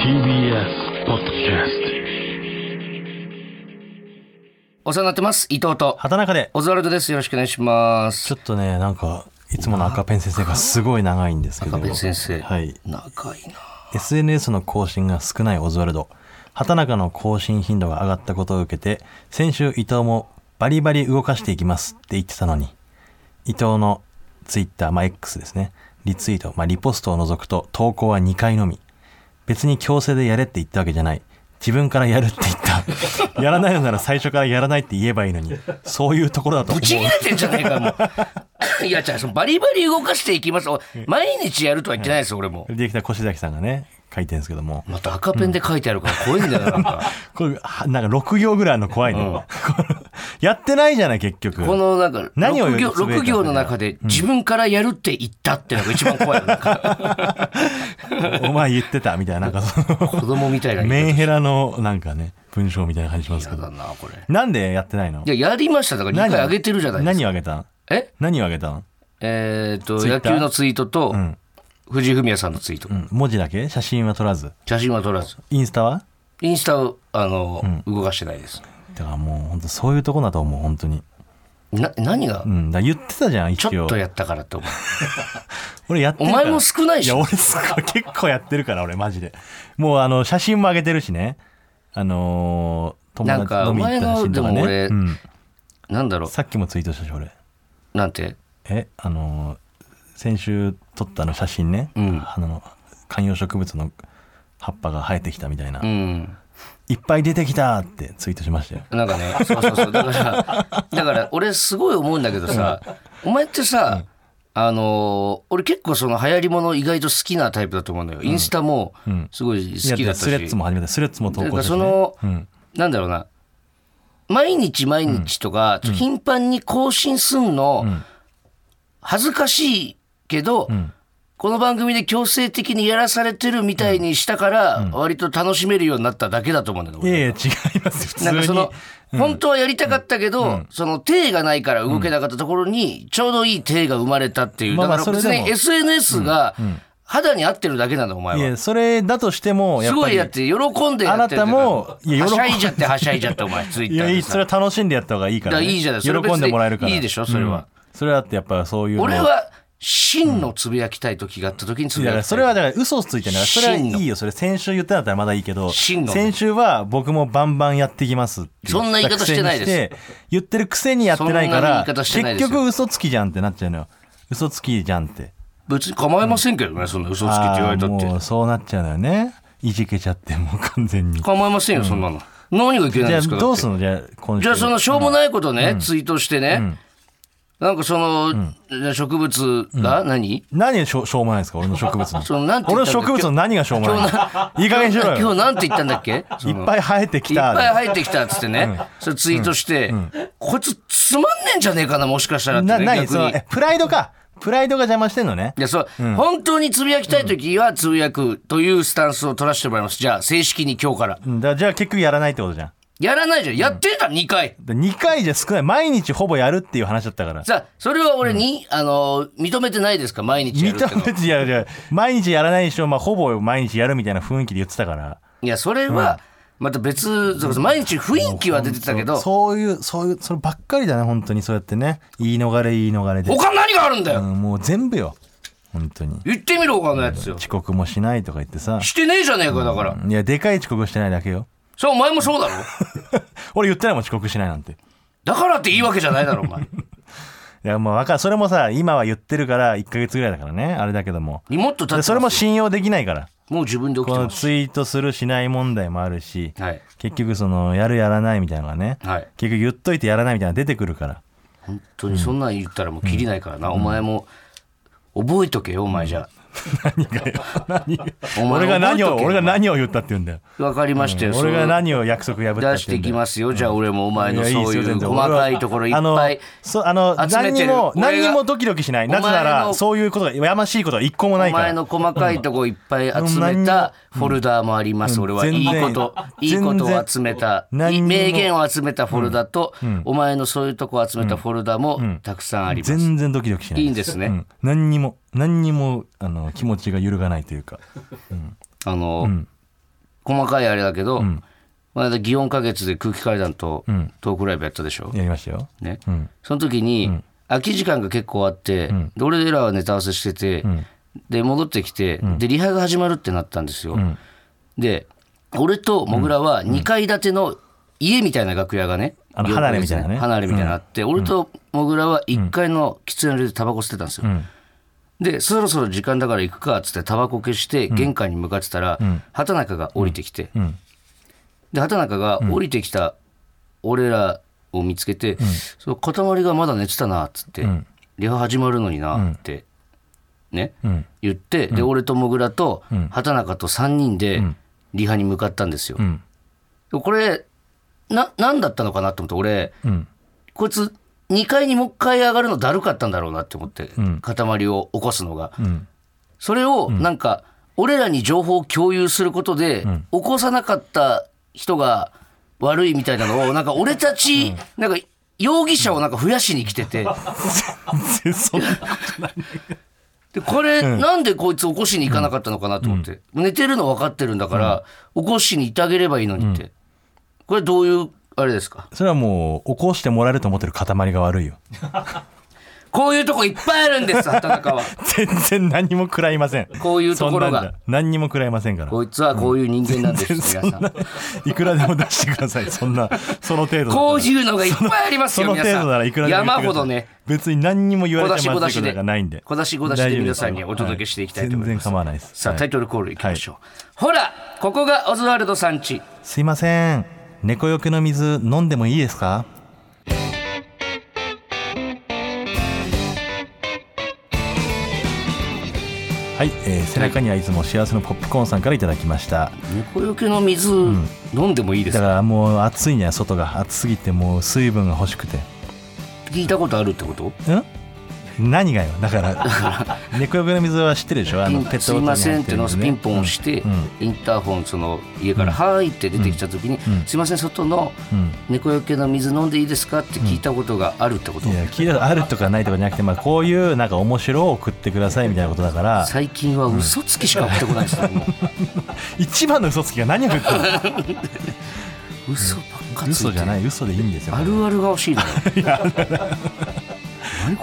[0.00, 1.70] TBS ポッドキャス
[4.84, 5.46] お世話になってます。
[5.48, 5.96] 伊藤と。
[5.98, 7.10] 畑中でオズワルドです。
[7.12, 8.26] よろしくお願いします。
[8.26, 12.40] ちょっとねなんかいつもの赤ペン先生がすごい長いんですけど赤ペン先生。
[12.40, 13.54] はい長いな。
[13.94, 16.08] SNS の更新が少ないオズワルド
[16.52, 22.68] 畑中の更新頻度が上がったことを受けて先週伊藤もバリバリ動かしていきますって言ってたのに
[23.46, 24.02] 伊藤の
[24.44, 25.72] ツイッターまあ X ですね
[26.04, 28.78] リツイート、まあ、リポストを除くと投稿は2回のみ
[29.46, 31.22] 別に強制でやれって言ったわけじゃない
[31.60, 32.70] 自分からやるって言った
[33.42, 35.52] やらないのなら最初からやらないって言えばいいのに
[35.84, 37.94] そういうところだと思うぶち切れてんじゃないか、も
[38.80, 38.84] う。
[38.86, 40.70] いや、じゃあ、バリバリ動かしていきます。
[40.70, 42.64] お毎日やるとは言ってないです、俺も。
[42.68, 44.84] ディレクター越崎さんがね書いてるんですけども。
[44.88, 47.00] また赤ペンで書いてあるから怖いんだよな、なんか。
[47.34, 49.34] これはなんか6行ぐらいの怖いね、うん。
[50.40, 51.64] やってないじゃない結局。
[51.64, 56.42] このなんか何を6行つぶやいたんだ六行の中で自分からやるって言ったってのが一番怖い
[58.42, 59.86] お前言ってたみたいななんかその。
[60.08, 63.70] 子供みたいなメンヘラのなんかね文章みたいな感じしますけど。
[63.70, 64.14] な、これ。
[64.28, 65.22] なんでやってないの？
[65.24, 65.96] いや、やりました。
[65.96, 67.14] だから2回あげてるじゃないですか。
[67.14, 68.12] 何をあげたんえ？
[68.18, 68.84] 何をあげたん、
[69.20, 71.36] えーっと、野球のツイートと、ん
[71.90, 72.88] 藤井フミヤさんのツイート。
[72.88, 73.68] うん、文字だけ？
[73.68, 74.52] 写真は撮らず？
[74.66, 75.36] 写真は撮らず。
[75.50, 76.02] インスタは？
[76.40, 78.62] インスタを、あの、動かしてないです。
[78.94, 81.02] だからもう本当そういうとこだと思う本当に。
[81.72, 82.42] な、何が？
[82.44, 82.70] うん。
[82.70, 83.82] だ言ってたじゃんち一応。
[83.82, 84.68] ょっとやったからって思う。
[85.90, 87.06] 俺やってるお前も少ないし。
[87.06, 89.32] いや俺すごい結構やってるから俺マジで。
[89.76, 91.36] もうあの写真も上げてるしね。
[91.92, 94.62] あのー友達飲み行った写真とかね。
[94.62, 95.18] うん、
[95.88, 97.26] なんだろさっきもツイートしたし俺。
[97.26, 97.30] う。
[97.94, 98.36] なんて？
[98.64, 99.58] えあのー
[100.20, 102.22] 先週撮ったあの写真ね、うん。
[102.22, 102.62] あの
[103.08, 103.90] 観葉植物の
[104.58, 106.36] 葉っぱが生えてきたみたいな、うん。
[106.88, 108.82] いっぱい出てきたってツイートしましたよ。
[108.90, 109.92] なんかね、そうそうそう。
[109.92, 112.82] だから、だから俺すごい思うんだけどさ、
[113.24, 114.04] お前ってさ、
[114.52, 118.22] あのー俺結構その流行りもの意外と好きなタイプだと思うのよ。
[118.22, 118.92] インスタも
[119.32, 120.24] すごい好きだったし。
[120.24, 122.48] スレッズも始めたスレッズも投稿したし、ね、その、うん。
[122.74, 123.26] なんだろうな、
[124.28, 127.86] 毎日毎日とか、頻繁に更新すんの、
[129.00, 129.96] 恥ずかしい
[130.30, 130.68] けど、
[131.36, 137.02] この番組で強制的にやらされてるみたいにしたから、割と楽しめるようになっただけだと思うんだよね。
[137.02, 138.26] 俺いやいや違います普通に。
[138.26, 138.72] なんかその、
[139.12, 144.76] 本当はやりたかったけど、その手がないから動けなかったところに、ちょうどいい手が生まれたっていう。
[144.76, 146.54] だから別に SNS が
[147.04, 148.40] 肌に合ってるだけなんだ、お前は。
[148.40, 150.00] いやそれだとしてもやすっぱり。
[150.02, 156.00] ごいやって、喜んでやってるあなたもいやは喜んしゃいじゃって、はしゃいじゃって、お前、 ツイッいそれは楽しんでやった方がいいから,、ね、いいじゃない。
[156.02, 156.92] 喜んでもらえるから。
[156.92, 157.56] いいでしょそれは。
[157.56, 157.64] うん。
[157.98, 159.02] それはってやっぱそういうの。
[159.02, 159.50] 俺は
[159.82, 164.14] 真のつぶやきたい時があった時につぶやきたいらそれはだから嘘をついてんだからそれはいいよ。
[164.14, 169.96] それ先週言ったんだったらまだいいけど真の先週は僕もバンバンやってきますそんな言い方してないです。
[170.30, 173.88] 言ってるくせにやってないから結局嘘つきじゃんってなっちゃうのよ。
[174.30, 175.32] 嘘つきじゃんって。
[175.66, 178.04] 別に構いませんけどね、そんな嘘つきって言われたって。
[178.04, 179.34] もうそうなっちゃうのよね。
[179.62, 181.22] いじけちゃってもう完全に。
[181.22, 182.20] 構いませんよそんなの。
[182.50, 183.96] 何がいけないんじゃあですかどうすだってんの？
[183.96, 184.42] じゃあ今週。
[184.42, 186.76] じゃあそのしょうもないことね、ツイートしてね、
[187.60, 188.34] なんかその、
[188.94, 191.58] 植物が何、何しょしょうもないですか？
[191.58, 192.22] 俺の植物の。
[192.22, 196.12] そのなんて 俺の植物の何がしょうもないいい加減にしろ今日よなんて言ったんだっけ？
[196.46, 199.92] いっぱい生えてきいったぱいで入ってきたっつってね、それツイートして、
[200.38, 203.34] こいつつまんねえんじゃねえかなもしかしたらって、なね、逆に。
[203.50, 204.12] プライドか。
[204.40, 205.52] プライドが邪魔してんのね？
[205.58, 209.98] いやそう、本当につぶやきたい時はつぶやくというスタンスを取らせてもらいます。
[209.98, 211.18] じゃあ正式に今日から。
[211.26, 211.40] うん。
[211.42, 213.56] だじゃあ結局やらないってことじゃんやらないじゃん。
[213.56, 214.56] やってた2回。
[214.60, 215.62] で2回じゃ少ない。
[215.62, 217.44] 毎日ほぼやるっていう話だったから。
[217.44, 220.22] さあそれは俺に、あの認めてないですか？
[220.22, 220.90] 毎日やるっての。
[221.02, 225.18] 認めてやるじゃ毎日やらないでしょ、まあ、ほぼ毎日やるみたいな雰囲気で言ってたから。
[225.42, 226.20] いやそれは
[226.58, 229.16] また別、そうそう毎日雰囲気は出てたけど。
[229.16, 231.40] そういうそういうそればっかりだね本当に。
[231.40, 232.00] そうやってね。
[232.18, 235.16] 言い逃れ言い逃れで、他何があるんだよ、うんもう全部よ。
[235.72, 236.20] 本当に。
[236.26, 237.36] 言ってみろ他のやつよ。
[237.36, 238.78] 遅刻もしないとか言ってさ。
[238.82, 241.46] してねえじゃねえかだから、いやでかい遅刻してないだけよ
[241.80, 242.62] それお前もそうだろ？
[243.56, 244.76] 俺言ってないもん遅刻しないなんて。
[245.24, 246.60] だからっていいわけじゃないだろお前。
[246.62, 246.66] い
[247.62, 248.18] やもうわかる。
[248.18, 250.74] それもさ今は言ってるから1ヶ月ぐらいだからね。
[250.74, 251.42] あれだけども。
[251.48, 253.28] にもっと経ってそれも信用できないから。
[253.48, 254.36] もう自分で起きてます。
[254.40, 256.82] ツイートするしない問題もあるしはい。
[256.98, 259.28] 結局そのやるやらないみたいなのがねはい。
[259.38, 261.22] 結局言っといてやらないみたいなの出てくるから。
[261.62, 264.26] 本当にそんなん言ったらもうキリないからな、お前も
[265.14, 266.28] 覚えとけよお前じゃ
[266.84, 268.04] 何がよ何が
[268.38, 270.40] お前俺が何を俺が何を言ったって言うんだよ。
[270.58, 273.20] 分かりましたよ、俺がそ何を約束破ったう出していきって言うんだよ。
[273.20, 276.18] ますよ、じゃあ俺もお前のそういう細かいところいっぱいあの
[276.62, 279.08] そうあの何にも何にもドキドキしない。
[279.08, 281.64] なぜならのそういうことがやましいことが一個もないから。
[281.64, 285.22] お前の細かいとこいっぱい集めたフォルダーもあります、うん。
[285.24, 285.46] 俺は。
[285.46, 287.68] いいこといいことを集めた。
[287.70, 289.74] 名言を集めたフォルダと、
[290.04, 294.26] お前のそういうとこを集めたフォルダもたくさんあります、全然ドキドキしないいいんですね。
[294.26, 294.46] うん。
[294.62, 297.78] 何にも何にもあの気持ちが揺るがないというか。
[298.84, 299.48] あの、ん。
[300.24, 301.42] 細かいあれだけど、ん。
[301.94, 304.12] この間祇園花月で空気階段とん。
[304.20, 305.68] トークライブやったでしょ、やりましたよ。
[305.80, 306.00] ね。
[306.06, 306.30] うん。
[306.42, 310.64] その時に、空き時間が結構あって、で俺らはネタ合わせしてて、
[311.28, 313.98] で戻ってきて、でリハが始まるってなったんですよ、
[314.78, 315.08] で
[315.56, 317.56] 俺とモグラは2階建ての
[317.98, 320.16] 家みたいな楽屋がね、あの離れみたいなね。
[320.16, 324.28] 離れみたいなのあって、俺とモグラは1階の喫煙所でタバコ吸ってたんですよ、
[325.20, 328.98] でそろそろ時間だから行くかっつってタバコ消して玄関に向かってたら、
[329.32, 330.78] 畑中が降りてきて、ん。
[331.72, 333.14] で畑中が降りてきた
[333.82, 334.40] 俺ら
[334.72, 335.36] を見つけて
[335.78, 337.68] 「その塊がまだ寝てたな」っつって、
[338.18, 339.64] リハ始まるのにな」って、
[340.52, 341.04] ね、ん。
[341.20, 344.42] 言ってで俺とモグラと畑中と3人で
[344.94, 345.98] リハに向かったんですよ。
[346.92, 347.44] これ
[348.08, 350.06] な何だったのかなと思って俺、ん。
[350.54, 350.94] こいつ
[351.30, 353.90] 2階にもう一回上がるのだるかったんだろうなって思って、
[354.20, 355.52] 塊を起こすのが。
[355.62, 355.86] ん。
[356.38, 357.44] それをなんか
[357.76, 362.12] 俺らに情報を共有することで、起こさなかった人が
[362.58, 364.98] 悪いみたいなのをなんか俺たち、なんか
[365.38, 367.06] 容疑者をなんか増やしに来てて。
[368.34, 368.66] そんな
[370.32, 374.84] でこれ、なんでこいつ起こしに行かなかったのかなと思って、寝てるの分かってるんだから、
[375.16, 376.70] 起こしに行ってあげればいいのにって、
[377.46, 378.10] これどういう
[378.42, 378.88] あれですか？
[378.92, 381.54] それはもう起こしてもらえると思ってる塊が悪いよ。
[382.90, 384.82] こういうとこいっぱいあるんです畑中は。
[385.16, 386.66] 全然何も食らいません。
[386.80, 387.74] こういうところが。
[387.86, 388.90] 何にも食らいませんから。
[388.90, 390.42] こいつはこういう人間なんです、皆
[390.72, 390.92] さん。
[391.48, 392.68] いくらでも出してください。
[392.68, 393.08] そんな
[393.40, 397.06] その程度こういうのがいっぱいありますそよ皆さの程度ならいくらんでも山ほどね。
[397.28, 399.40] 別に何にも言われてまし小出しですことがないんで。
[399.44, 401.68] 小出し小出しで皆さんにお届けしていきたいと思います。
[401.68, 402.32] 全然構わないです。
[402.34, 402.58] さあ、はい。
[402.58, 403.56] タイトルコールいきましょう、
[403.94, 409.46] ほらここがオズワルドさんちすいません猫よけの水飲んでもいいですか？
[416.36, 419.52] はい、えー背中にはいつも幸せのポップコーンさんからいただきました。
[419.74, 422.02] 猫よけの水、飲んでもいいですか？
[422.02, 425.38] だからもう暑いね外が暑すぎてもう水分が欲しくて。
[426.26, 427.24] 聞いたことあるってこと？
[427.24, 427.32] ん？
[428.38, 428.90] 何がよ。
[429.00, 431.44] だから 猫よけの水は知ってるでしょ？
[431.44, 433.62] あのペットすいませんってのピンポン押して、
[434.00, 438.30] インターホンその家から「はーい」って出てきた時に「すいません外のうん。
[438.48, 446.06] 猫よけの水飲んでいいですか?」って聞いたことがあるってこと、いや聞いたあるとかないとかじゃなくて、まあ、こういうなんか面白を送ってくださいみたいなことだから。
[446.06, 448.26] 最近は嘘つきしか送ってこないですよ、も。
[449.18, 450.64] 一番の嘘つきが何を言ってるの？
[452.28, 453.64] う 嘘ばっかついて嘘じゃない。
[453.64, 454.36] 嘘でいいんですよ。
[454.36, 455.26] あるあるが欲しいのよ。
[455.64, 456.20] 何これ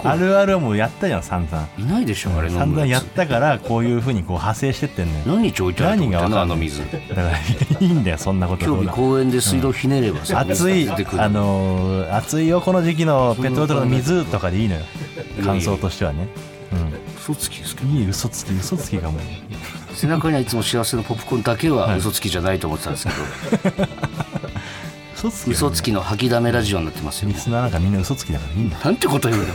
[0.04, 1.68] あるあるはもうやったじゃん散々。
[1.78, 6.30] いないでしょあれ飲散々やっむやつたからこういうふうにこう派生してってんのよ何日置いてあると思ってんの？
[6.30, 6.80] 何があの水。
[6.90, 8.64] だからいいんだよそんなこと。
[8.64, 14.82] 今日公園で水道ひねればさ、暑い水が出てくるあのー暑いよこの時期のペットボトルの水とかでいいのよ。
[15.44, 16.28] 感想としてはね。
[17.18, 19.18] 嘘つきですけどうんいい嘘つき嘘つきがも。
[19.18, 19.20] う
[19.94, 24.27] 背中にはいつも幸せのポップコーンだけは嘘つきじゃないと思ってたんですけど、嘘つき
[25.26, 27.28] 嘘つきの吐きだめラジオになってますよ。
[27.28, 28.84] リスナーなんかみんな嘘つきだからいいんだよ。
[28.84, 29.48] なんてこと言うの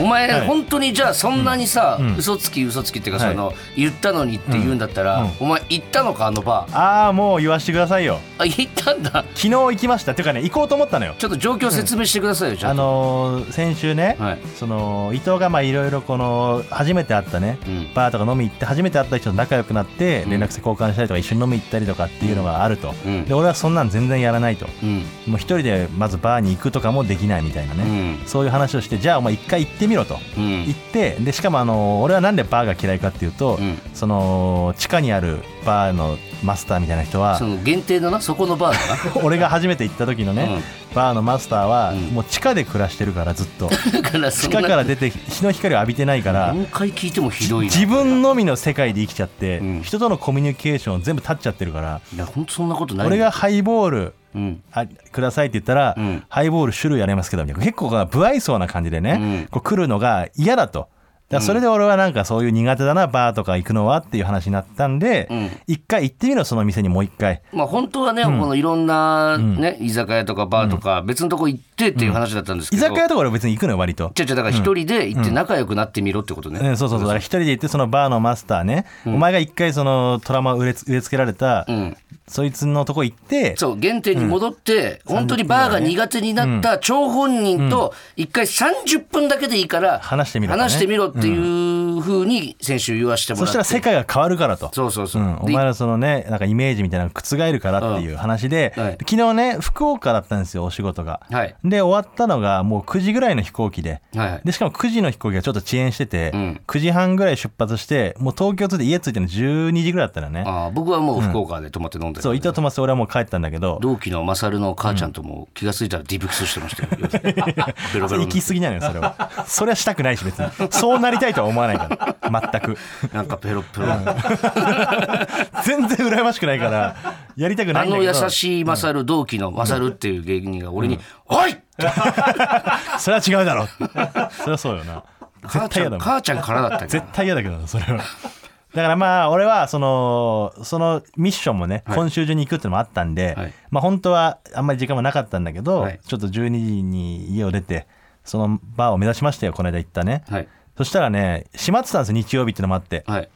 [0.00, 0.46] お前、はい。
[0.46, 3.34] 本当にじゃあそんなにさ、嘘つき嘘つきっていうか、はい。
[3.34, 5.24] その言ったのにって言うんだったら、うん。
[5.24, 5.32] うん。
[5.40, 6.76] お前行ったのかあのバー？
[6.76, 8.18] ああもう言わしてくださいよ。
[8.38, 9.10] あ行ったんだ。
[9.34, 10.12] 昨日行きました。
[10.12, 11.14] っていうかね行こうと思ったのよ。
[11.18, 14.38] ちょっと状況説明してくださいよ、じゃあのー先週ね、はい。
[14.56, 17.94] その伊藤がまあいろいろこの初めて会ったね、うん。
[17.94, 20.30] バーとか飲み行って初めて会った人と仲良くなってうん。
[20.30, 23.24] 連絡先交換したりとか一緒に飲み行ったりとかっていうのがあると、うん。
[23.24, 24.66] で俺はそんなん全然やらないと。
[24.82, 24.98] うん。
[25.26, 28.18] もう一人でまずバーに行くとかもできないみたいなうね、ん。
[28.26, 30.64] そういう話をしてじゃあお前一回行ってみろと、うん。
[30.66, 33.78] 行ってでしかもあの俺はなんでバーが嫌いかっていうと、うん。
[33.94, 38.20] その地下にあるバーのマスターみたいな人はその限定だな？
[38.20, 40.62] そこのバーだ 俺が初めて行った時のね、
[40.94, 42.00] バーのマスターはうん。
[42.14, 43.68] もう地下で暮らしてるからずっと。
[44.12, 47.72] 地んな下から出て日の光を浴びてないから何回聞いてもひどいな。
[47.72, 49.82] 自分のみの世界で生きちゃって、うん。
[49.82, 54.12] 人とのコミュニケーションを全部立っちゃってるからいや本当そんなことない俺がハイボールうん
[54.72, 56.24] あくださいって言ったら、うん。
[56.28, 57.64] ハイボール種類ありますけどみたいな。
[57.64, 59.48] 結構不愛想な感じでね、うん。
[59.50, 60.88] こう来るのが嫌だと。
[61.32, 65.50] だそれで俺はなんかそういう苦手だなバーとか行くのはっていう話になったんでうん。
[65.66, 67.40] 一、回行ってみろその店にもう一回。
[67.52, 74.12] まあ本当はね、このいろんなね、居酒屋とかバーとか別のとこ行ってっていう話だったんですけど、居酒屋とか俺別に行くのよ割と。
[74.18, 77.00] 違う違うだから一人で行って仲良くなってみろってことね、うん、そうそうそう。
[77.00, 81.96] だから一人で行ってそのバーのマスターね、お前が一回そのトラウマを植えつ植え付けられた、うん
[82.32, 93.46] そいつのとこ行ってそう原点に戻って、本当にバーが苦手になった張本人と一回30分だけでいいから話してみろ話してみろっていうふうに先週言わしてもらって。
[93.46, 94.70] そしたら世界が変わるからと。
[94.72, 98.98] そうそうそう、うん、おで前らそのねなんかイメージみたいなのが覆るからっていう話で、うんはい。
[99.00, 101.20] 昨日ね福岡だったんですよお仕事が。
[101.30, 101.54] はい。
[101.64, 104.02] で終わったのがもう9時ぐらいの飛行機で。
[104.14, 104.32] はい。
[104.32, 106.60] はいでしかも9時の飛行機がちょっと遅延してて、うん。
[106.66, 110.44] 9時半ぐらい出発してもう東京着いて家着いての12時ぐらいだったのね。
[110.46, 113.78] ああ僕はもう福岡で泊まって飲んでる、そう伊藤飛ばして俺はもう帰ったんだけど。
[113.80, 116.88] 同期のマサルの母ちゃんとも気が付いたらディブクスしてましたよ。
[118.22, 119.30] 行き過ぎなのよそれは。
[119.46, 120.48] それはしたくないし別に。
[120.70, 122.78] そうなりたいとは思わないから全く。
[123.12, 123.86] なんかペロペロ。
[125.64, 126.96] 全然羨ましくないから
[127.36, 128.12] やりたくなあいんだけど。
[128.12, 131.56] の優しいマサル同期のマサルっていう芸人が俺に「おい!
[132.98, 133.66] 」それは違うだろ。
[133.66, 135.02] それはそうよな。
[135.42, 136.84] 絶対嫌だ母ちゃんからだったけ？
[136.86, 138.02] ど絶対嫌だけどなそれは。
[138.74, 141.96] だからまあ俺はそのそのミッションもね、はい。
[141.96, 143.52] 今週中に行くっていうのもあったんで、はい。
[143.70, 146.00] まあ本当はあんまり時間もなかったんだけど、はい。
[146.06, 147.86] ちょっと12時に家を出て
[148.24, 153.04] そのバーを目指しましたよこの間行ったね、はいそしたらね閉まってたんですよ日曜日ってのもあって。
[153.06, 153.28] はい。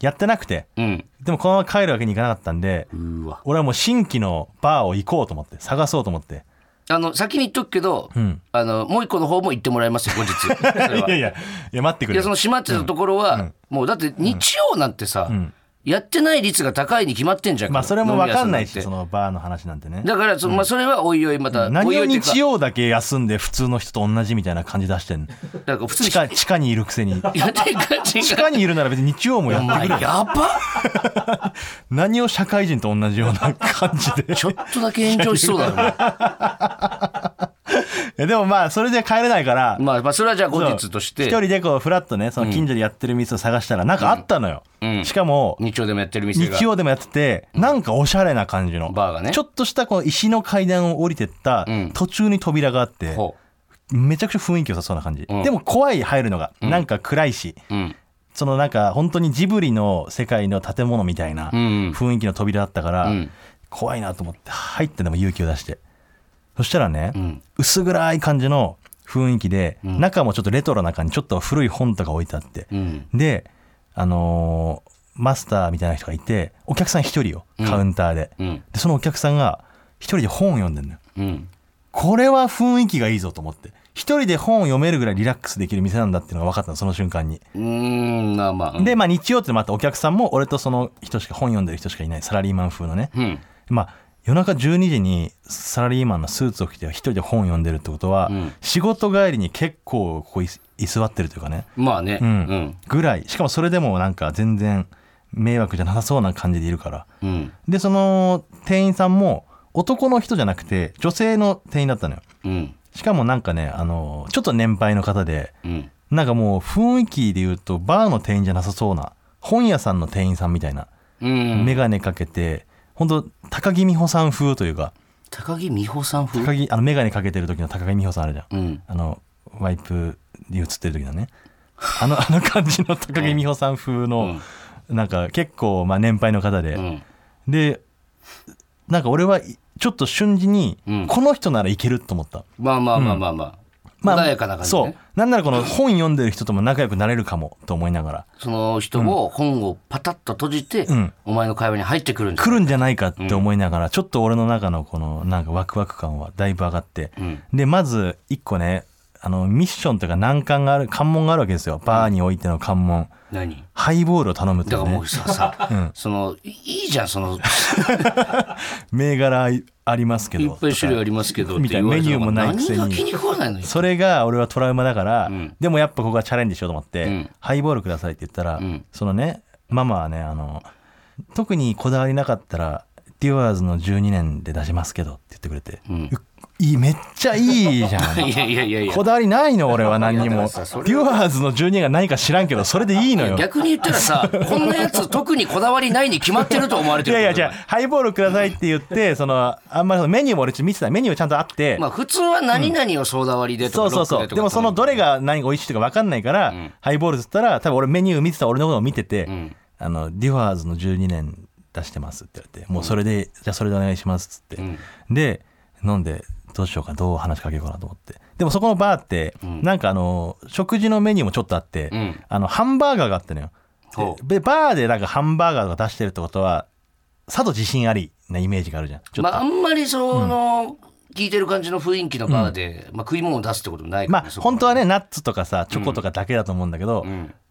[0.00, 0.66] やってなくて。
[0.76, 1.04] うん。
[1.22, 3.40] でもこのまま帰るわけにいかなかったんでうーわ。
[3.44, 6.44] 俺はもう新規のバーを行こうと思って探そうと思って。
[6.88, 8.40] あの先に言っとくけど、ん。
[8.50, 10.32] あのもう一個の方も行ってもらいますよ後日。
[10.32, 11.32] それはいやいやい
[11.72, 15.30] や待ってくれやその閉まってたところは、もうだって日曜なんてさ、
[15.82, 20.02] やってない率が高いに決まってんじゃんまあそれも分かんないしそのバーの話なんてね。
[20.04, 25.26] だからそ,、まあ、それはおいおいまた、お何を日曜だけ休んで普通の人と同じみたいな感じ出してんの。
[25.26, 26.10] だから普通に。
[26.10, 27.14] 地下地下にいるくせに。
[28.04, 28.74] 地下にいる。
[28.74, 29.88] なら別に日曜もやってくれ。
[29.88, 31.52] よやば
[31.90, 34.36] 何を社会人と同じような感じで。
[34.36, 37.29] ちょっとだけ炎上しそうだよね
[38.16, 41.24] でもまあそれで帰れないからまあ、まあそれはじゃあ後日として。
[41.24, 45.04] 一人でこうフラッとねその近所でやってる店を探したらなんかあったのよ、うん。
[45.04, 46.56] しかも日曜でもやってる店が。
[46.56, 48.92] 日曜でもやっててなんかおしゃれな感じの。
[48.92, 49.30] バーがね。
[49.30, 51.90] ちょっとしたこの石の階段を降りてったうん。
[51.92, 53.36] 途中に扉があって、ほ
[53.92, 55.42] めちゃくちゃ雰囲気良さそうな感じ、うん。
[55.42, 57.96] でも怖い入るのが、なんか暗いしううん。
[58.32, 61.92] そのなんか本当にジブリの世界の建物みたいなうん。
[61.94, 63.30] 雰囲気の扉だったから、うん。
[63.70, 65.78] 怖いなと思って入ってでも勇気を出して
[66.60, 67.42] そしたらね、ん。
[67.56, 68.76] 薄暗い感じの
[69.06, 73.06] 雰囲気で、中もちょっとレトロな感じちょっと古い本とか置いてあって、うん。
[73.14, 73.50] で
[73.94, 78.62] あのーマスターみたいな人がいてお客さん一人よカウンターで,、うん。
[78.72, 79.64] でそのお客さんが
[79.98, 80.98] 一人で本を読んでんのよ。
[81.16, 81.48] うん。
[81.92, 83.72] これは雰囲気がいいぞと思って。
[83.94, 87.40] 一人で本を読めるぐらいリラックスできる店なんだっていうのが分かったのその瞬間に。
[87.54, 88.84] うーんまあまあうん。
[88.84, 93.38] で、まあ、日曜ってまたお客さんも俺とその人しか本読んでる人しかいないサラリーマン風のね、うん。
[93.68, 98.52] まあ夜中12時にサラリーマンのスーツを着て一人で本読んでるってことは、うん。
[98.60, 100.48] 仕事帰りに結構ここい
[100.78, 102.18] 居座ってるというかね、まあね。
[102.20, 102.32] ううん。
[102.40, 103.24] んぐらい。
[103.26, 104.86] しかもそれでもなんか全然
[105.32, 107.06] 迷惑じゃなさそうな感じでいるから。
[107.22, 107.52] うん。
[107.68, 112.22] でその店員さんも男の人じゃなくて女性の店員だったのよ。
[112.44, 112.74] うん。
[112.94, 115.90] しかもなんかねあのちょっと年配の方でうん。
[116.10, 120.88] なんかもう雰囲気で言うとバーの店員じゃなさそうな本屋さんの店員さんみたいな
[121.22, 121.64] うん。
[121.64, 122.66] 眼鏡かけて
[123.00, 124.92] 本当高木美穂さん風というか。
[125.30, 126.44] 高木美穂さん風？
[126.44, 128.82] 高木あの眼鏡かけてる時の高木美穂さんあるじゃん、うん。
[128.86, 129.22] あの
[129.58, 130.18] ワイプ
[130.50, 131.28] で映ってる時のね。
[132.02, 134.38] あのあの感じの高木美穂さん風の、
[134.90, 137.02] なんか結構まあ年配の方で、うん。
[137.48, 137.80] で
[138.88, 141.06] なんか俺はいちょっと瞬時に、うん。
[141.06, 142.44] この人ならいけると思った。
[142.58, 143.58] まあまあまあまあまあ
[144.00, 144.86] まあ穏やかな感じそう。
[144.86, 148.26] ねなんならこの本読んでる人とも仲良くなれるかもと思いながら。
[148.38, 151.12] その人も本をパタッと閉じてうん。
[151.24, 157.42] お前の会話に入ってくるんじゃ来るんじゃないかって思いながら、ちょっと俺の中のこのなんかワクワク感はだいぶ上がって、うん。
[157.52, 158.84] でまず一個ね
[159.22, 161.80] あのミッションというか難関がある関門があるわけですよ。
[161.84, 163.62] バーにおいての関門、何？
[163.74, 164.84] ハイボールを頼むっていうね。
[164.84, 167.38] だからもうささ、そのいいいじゃんその。
[168.92, 169.50] 銘柄
[169.84, 170.44] ありますけど。
[170.44, 171.88] いっぱい種類ありますけどみたいな。
[171.88, 173.62] メニューもないくせに。
[173.62, 175.54] それが俺はトラウマだから、ん。
[175.60, 177.30] でもやっぱここはチャレンジしようと思って、うん。
[177.40, 178.84] ハイボールくださいって言ったら、ん。
[178.90, 180.62] そのねママはねあの
[181.34, 182.84] 特にこだわりなかったら
[183.20, 186.08] デュアーズの12年で出しますけどって言ってくれて、ん。
[186.10, 186.22] う
[186.60, 187.40] いいめっちゃい
[187.80, 188.18] いじゃん。
[188.28, 188.92] いやいやいやいや。
[188.92, 190.36] こだわりないの俺は何にも。
[190.36, 193.36] デュアーズの12年が何か知らんけどそれでいいのよ。
[193.36, 200.90] 逆に言ったらさこんなやつ特にこだわりないに決まってると思われてるいやいやじゃあハイボールくださいって言ってそのあんまりメニューも俺見てた。
[200.90, 204.18] メニューちゃんとあって、まあ普通は何々をソーダ割りでとかそうそうそう。
[204.18, 204.40] ロックとか。
[204.40, 206.72] でもそのどれが何が美味しいとか分かんないから、ん。
[206.80, 209.56] ハイボールっつったら多分俺メニュー見てた俺のことを見てて、ん。
[209.78, 211.38] あのデュアーズの12年
[211.72, 214.78] 出してますって言われてもうそれで、じゃあそれでお願いしますっつって、うん。
[215.14, 215.40] で
[215.82, 218.20] 飲んでどうしようかどう話しかけようかなと思って。
[218.38, 222.24] でもそこのバーって、なんかあの食事のメニューもちょっとあって、うん。
[222.28, 223.50] あのハンバーガーがあったのよ。
[224.22, 226.66] でバーでなんかハンバーガーとか出してるってことは
[227.28, 229.00] さぞ自信ありなイメージがあるじゃん。
[229.20, 230.76] まああんまりその、
[231.14, 237.04] 聞いてる感じの雰囲気のバーで、まあ、食い物を出すってこともないから、まあ本当はねナッツとかさチョコとかだけだと思うんだけど、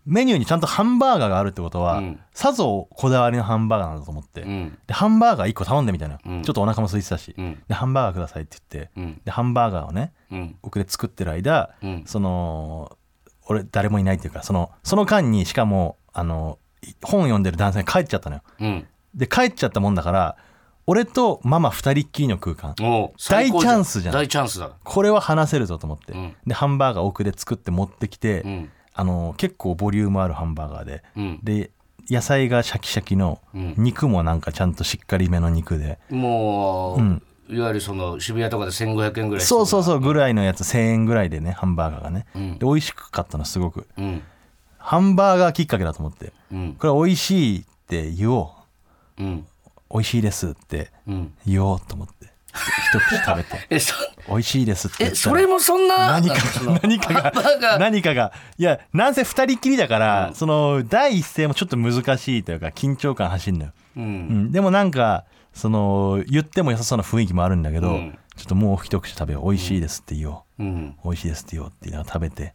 [0.06, 2.20] メニューにちゃんとハンバーガーがあるってことは、ん。
[2.34, 4.78] さぞこだわりのハンバーガーなんだと思って、ん。
[4.88, 6.42] でハンバーガー1個頼んでみたいな、ん。
[6.42, 7.62] ちょっとお腹も空いてたし、ん。
[7.68, 9.22] でハンバーガーくださいって言って、うん。
[9.24, 10.56] でハンバーガーをねうん。
[10.64, 12.04] 奥で作ってる間、うん。
[12.06, 12.98] その
[13.46, 16.60] 俺誰もいないっていうかそのその間にしかもあの
[17.04, 18.42] 本読んでる男性が帰っちゃったのよ。
[18.60, 18.88] うん。
[19.14, 20.38] で帰っちゃったもんだから
[20.90, 22.74] 俺とママ二人っきりの空間。
[22.80, 24.14] 大チャンスじゃん。
[24.14, 24.72] 大チャンスだ。
[24.84, 26.36] これは話せるぞと思って、ん。
[26.48, 28.70] でハンバーガー奥で作って持ってきて、うん。
[28.96, 31.40] あの結構ボリュームあるハンバーガーで、うん。
[31.44, 31.70] で
[32.10, 33.76] 野菜がシャキシャキの、ん。
[33.78, 43.86] 肉もなんかちゃんとしっかりめの肉で、もう、いわゆるその渋谷とかで1500円ぐらいそうそううそうぐらいのやつ1000円ぐらいでねハンバーガーがね、で美味しかったのすごく。
[43.96, 44.24] うん。
[44.80, 46.34] ハンバーガーきっかけだと思って。
[46.52, 46.74] うん。
[46.80, 48.56] これ美味しいって言お
[49.20, 49.24] う。
[49.24, 49.46] うん
[49.92, 51.34] 美味しいですってうん。
[51.46, 52.30] 言おうと思って。
[52.52, 53.68] 一口食べて。
[53.70, 53.94] えそ
[54.28, 56.36] 美味しいですって言えそれもそんな何か
[56.82, 58.32] 何かがー 何かが。
[58.58, 64.08] いやなんせ二人きりだから、その第一声もちょっと難しいというか緊張感走るのよ、ううん。
[64.48, 68.18] ん、でもなんかその言っても良さそうな雰囲気もあるんだけど、うん。
[68.36, 69.46] ちょっともう一口食べよう。
[69.52, 70.96] 美味しいですって言おう、うん。
[71.04, 72.54] 美味しいですって言おうって言い食べて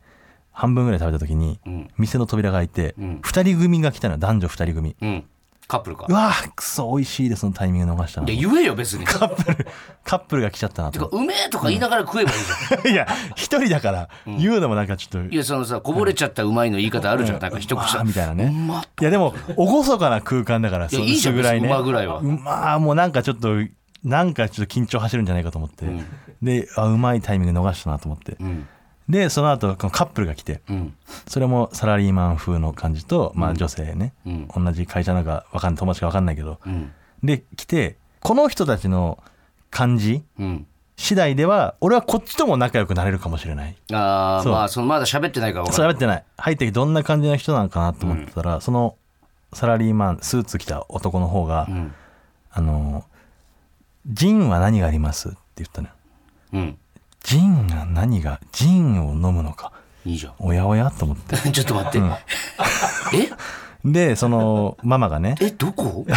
[0.51, 5.25] 半分ぐらい食べた時に、ん店の扉が開いて、ん二人組が来たのよ男女二人組、うん
[5.67, 6.07] カップルか。
[6.09, 9.05] うわーくそ美味しいですのタイミング逃したないや言えよ別に。
[9.05, 9.67] カップル
[10.05, 10.99] カップルが来ちゃったなと。
[11.05, 12.93] てかうめえとか言いながら食えばいいじゃん。
[12.93, 17.41] いや一人だから言うのもなんかちょっと、いやそのさこぼれちゃったうまいの言い方あるじゃん。
[17.41, 18.45] なんか一口みたいなね。
[18.45, 21.69] うまっいやでも厳かな空間だからそいやいいじゃんぐらいね。
[21.69, 22.19] 別にうまぐらいは。
[22.19, 23.55] うまあもうなんかちょっと
[24.03, 25.87] なんかちょっと緊張走るんじゃないかと思って、
[26.43, 28.69] であうまいタイミング逃したなと思って、ん
[29.09, 30.95] でその後このカップルが来てうん。
[31.27, 34.49] それもサラリーマン風の感じと、まあ女性ね、ん。
[34.49, 36.93] 同じ会社なんかわかんない友達かわかんないけど、うん。
[37.23, 39.23] で来てこの人たちの
[39.71, 40.67] 感じうん。
[40.97, 43.77] 次第では俺はこっちとも仲良くなれるかもしれない。
[43.93, 45.93] ああまあそのまだ喋ってないから分かんない。
[45.93, 46.25] 喋ってない。
[46.39, 48.97] 入ってきてどんな感じの人なのかなと思ってたら、その
[49.53, 51.93] サラリーマンスーツ着た男の方が、ん。
[52.53, 53.05] あの
[54.07, 55.95] 「ジンは何があります?」って言ったのよ。
[56.53, 56.79] うん
[57.25, 59.73] ジンが何がジンを飲むのか。
[60.07, 60.35] いいじゃん。
[60.39, 61.37] おやおやと思って。
[61.51, 61.99] ちょっと待って、
[63.17, 63.31] え？
[63.85, 65.35] でそのママがね。
[65.41, 66.07] えどこ？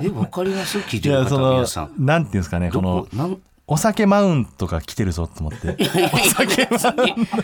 [0.00, 0.78] えわかります？
[0.78, 1.92] 聞いいてるその皆さん。
[2.04, 3.16] なんていうんですかねこどのこ？
[3.16, 3.38] なん？
[3.68, 5.82] お酒マウントが来てるぞと思って。
[5.82, 6.08] いやいや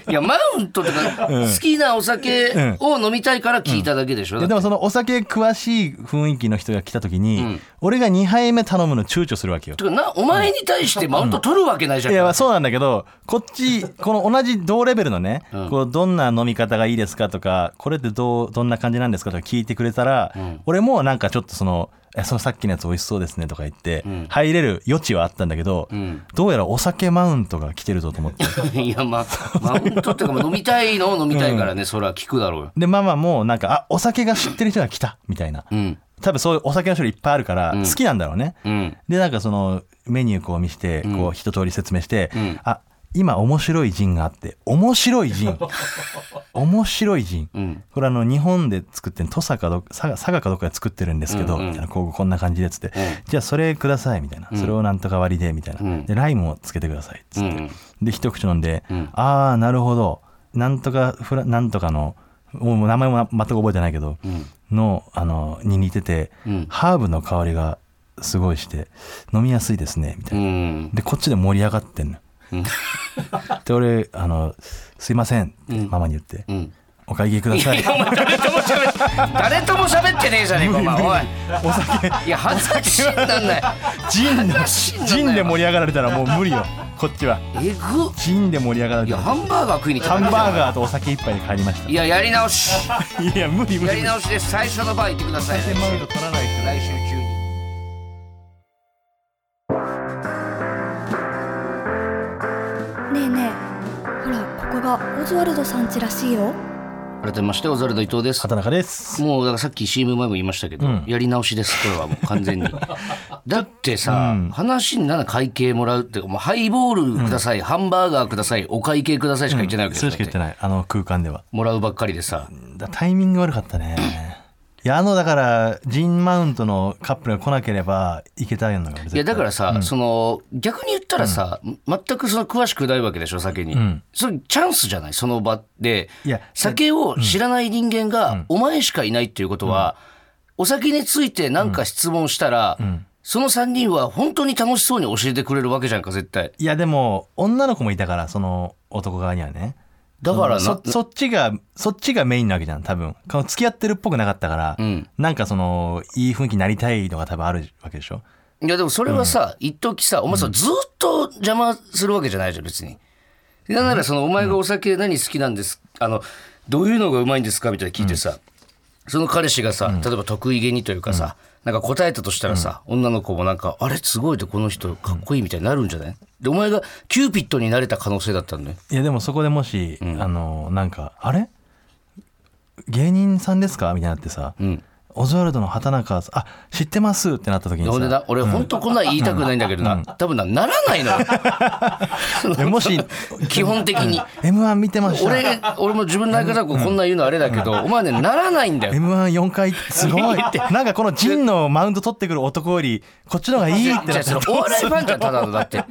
[0.08, 4.46] いやマウントとか好きなお酒を飲みたいから聞いただけでしょ、だって。
[4.46, 7.60] ででもそのお酒詳しい雰囲気の人が来た時に、ん。
[7.80, 9.76] 俺が2杯目頼むの躊躇するわけよ。
[9.76, 15.70] てかなお前に対してマウント取るわけないじゃん、いやまあそうなんだけどこっちこの同じ同レベルのね、うん。
[15.70, 20.32] こうどんな飲み方がいいですかとかこれってどうどんな感じなんですかとか聞いてくれたら、
[20.66, 24.26] 俺もなんかちょっとそのえそのさっきのやつ美味しそうですねとか言って、ん。
[24.28, 26.22] 入れる余地はあったんだけど、ん。
[26.34, 28.44] どうやらお酒マウントが来てるぞと思って。
[28.80, 29.26] いやまあ
[29.60, 32.72] マウントっていうかまあ飲みたいのを飲みたいからね、それは聞くだろうよ。
[32.76, 35.98] でママもなんかあお酒が知ってる人が来たみたいな、うん。
[36.20, 38.96] 多分そういうお酒の種類いっぱいあるから好きなんだろうね、うん。
[39.08, 42.60] でなんかそのメニューこう見してこう一通り説明して、ん。
[42.64, 42.80] あ
[43.14, 45.58] 今面白いジンがあって面白いジン。
[46.54, 47.82] 面白いジン、うん。
[47.94, 51.66] これあの日本で作ってる土佐かど佐賀佐賀かどっかで作ってるんですけど、うんうん。
[51.68, 52.92] みたいなこうこんな感じでっつって、
[53.26, 56.06] じゃあそれくださいみたいな、それをなんとか割りでみたいな、ん。
[56.06, 57.70] でライムをつけてくださいっつって、うん
[58.02, 59.08] で一口飲んで、ん。
[59.12, 60.20] ああなるほど。
[60.54, 62.16] なんとかフラなんとかの
[62.52, 64.18] もう名前も全く覚えてないけど、
[64.70, 66.66] のあのに似てて、ん。
[66.68, 67.78] ハーブの香りが
[68.20, 68.88] すごいして
[69.32, 70.90] 飲みやすいですねみたういな、ん。
[70.92, 72.18] でこっちで盛り上がってんの、
[73.64, 74.54] で俺あの
[74.98, 76.72] 「すいません」ってママに言って「ん。
[77.08, 77.82] お会計ください」
[79.34, 81.20] 誰とも喋ってねえじゃねえかお前おい。
[81.64, 82.06] お酒。
[82.26, 84.66] いや話になんないなんない
[85.06, 86.64] ジンで盛り上がられたらもう無理よ。
[86.96, 87.38] こっちは。
[87.56, 88.12] えぐ。
[88.16, 91.90] ジンで盛り上がられいやたらハンバーガー食いにハンバーーガーとお酒一杯で帰りました。
[91.90, 92.70] いややり直し。
[93.34, 93.86] いや無理無理。
[93.88, 94.50] やり直しです。
[94.50, 97.21] 最初のバー行ってください酒マウント取らない人来週中
[104.82, 106.52] がオズワルドさん家らしいよ。
[107.22, 108.40] 改めましてオザルド伊藤です。
[108.40, 109.22] 畑中です。
[109.22, 111.80] もうだからさっき CM 前も言いましたけど、やり直しです。
[111.88, 112.68] これはもう完全に。
[113.46, 121.44] だってさ、話になら会計もらうってもうハイボールください、ハンバーガーくださいお会計くださいしか言ってないわけでそれしかすよ、言ってないあの空間では。
[121.52, 122.48] もらうばっかりでさ。
[122.76, 124.31] だタイミング悪かったね
[124.84, 133.76] いやあのだからジンマウントのカップルが来なければいけたんだからいやだからさ、その逆に言ったらさ、全くその詳しくないわけでしょ酒に、
[134.12, 136.08] それチャンスじゃないその場で。
[136.24, 139.96] いや酒を知らない人間がお前しかいないっていうことは、
[140.56, 142.78] お酒について何か質問したら、
[143.22, 146.52] その3人は本当に楽しそうに教えてくれるわけじゃんか絶対。
[146.58, 149.76] いやでも女の子もいたからその男側にはね
[150.22, 153.14] だからなそそっちがそっちがメインなわけじゃん多分。
[153.28, 155.08] この付き合ってるっぽくなかったから、うん。
[155.18, 158.22] なんかそのいい雰囲気になりたいのが多分あるわけでしょ？
[158.62, 162.96] いやでもそれはさ、一時さお前さ、ずっと邪魔するわけじゃないじゃん別に。
[163.68, 166.22] なんならそのお前がお酒何好きなんです、あの
[166.68, 168.38] どういうのがうまいんですかみたいな聞いてさ、
[169.08, 173.96] その彼氏がさ例えば得意げにというかさ、なんか答えたとしたらさ、女の子もなんかあれ？
[173.96, 176.16] すごいでこの人かっこいいみたいになるんじゃない？
[176.42, 178.76] でお前がキューピッドになれた可能性だったんだよ。
[178.90, 181.48] いやでもそこでもし、あのなんかあれ？
[182.88, 183.94] 芸人さんですか？
[183.94, 184.82] みたいになってさ、ん
[185.14, 191.18] オズワルドの畠中さんあ知ってますってなった時にほんでなさ俺本当こんなん言いたくないんだけどな、多分なならないのよ。
[192.56, 192.98] でもし
[193.48, 194.20] 基本的に。
[194.42, 195.26] m 1見てました？
[195.30, 196.96] 俺俺も自分の相方がこん。
[196.96, 198.94] なん言うのあれだけど、お前ねならないんだよ。
[198.94, 200.38] m 1 4回すごい。
[200.70, 205.84] なんかこのジンのマウント取ってくる男よりこっちの方がいいってなってれお笑いファンじゃんただのだって。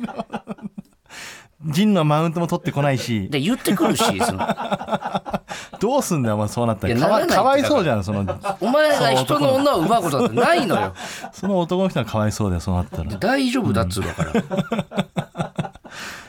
[1.68, 3.30] ジンのマウントも取ってこないし。
[3.30, 4.40] で言ってくるしその
[5.82, 6.94] どうすんだよお前そうなったら。
[6.94, 10.94] いやならないってかわかわいそうじゃんそのお前が人の女を奪うことなんてないのよ。
[11.34, 13.12] その男の人が かわいそうだよそうなったら。
[13.18, 14.94] 大丈夫だっつうのから、だか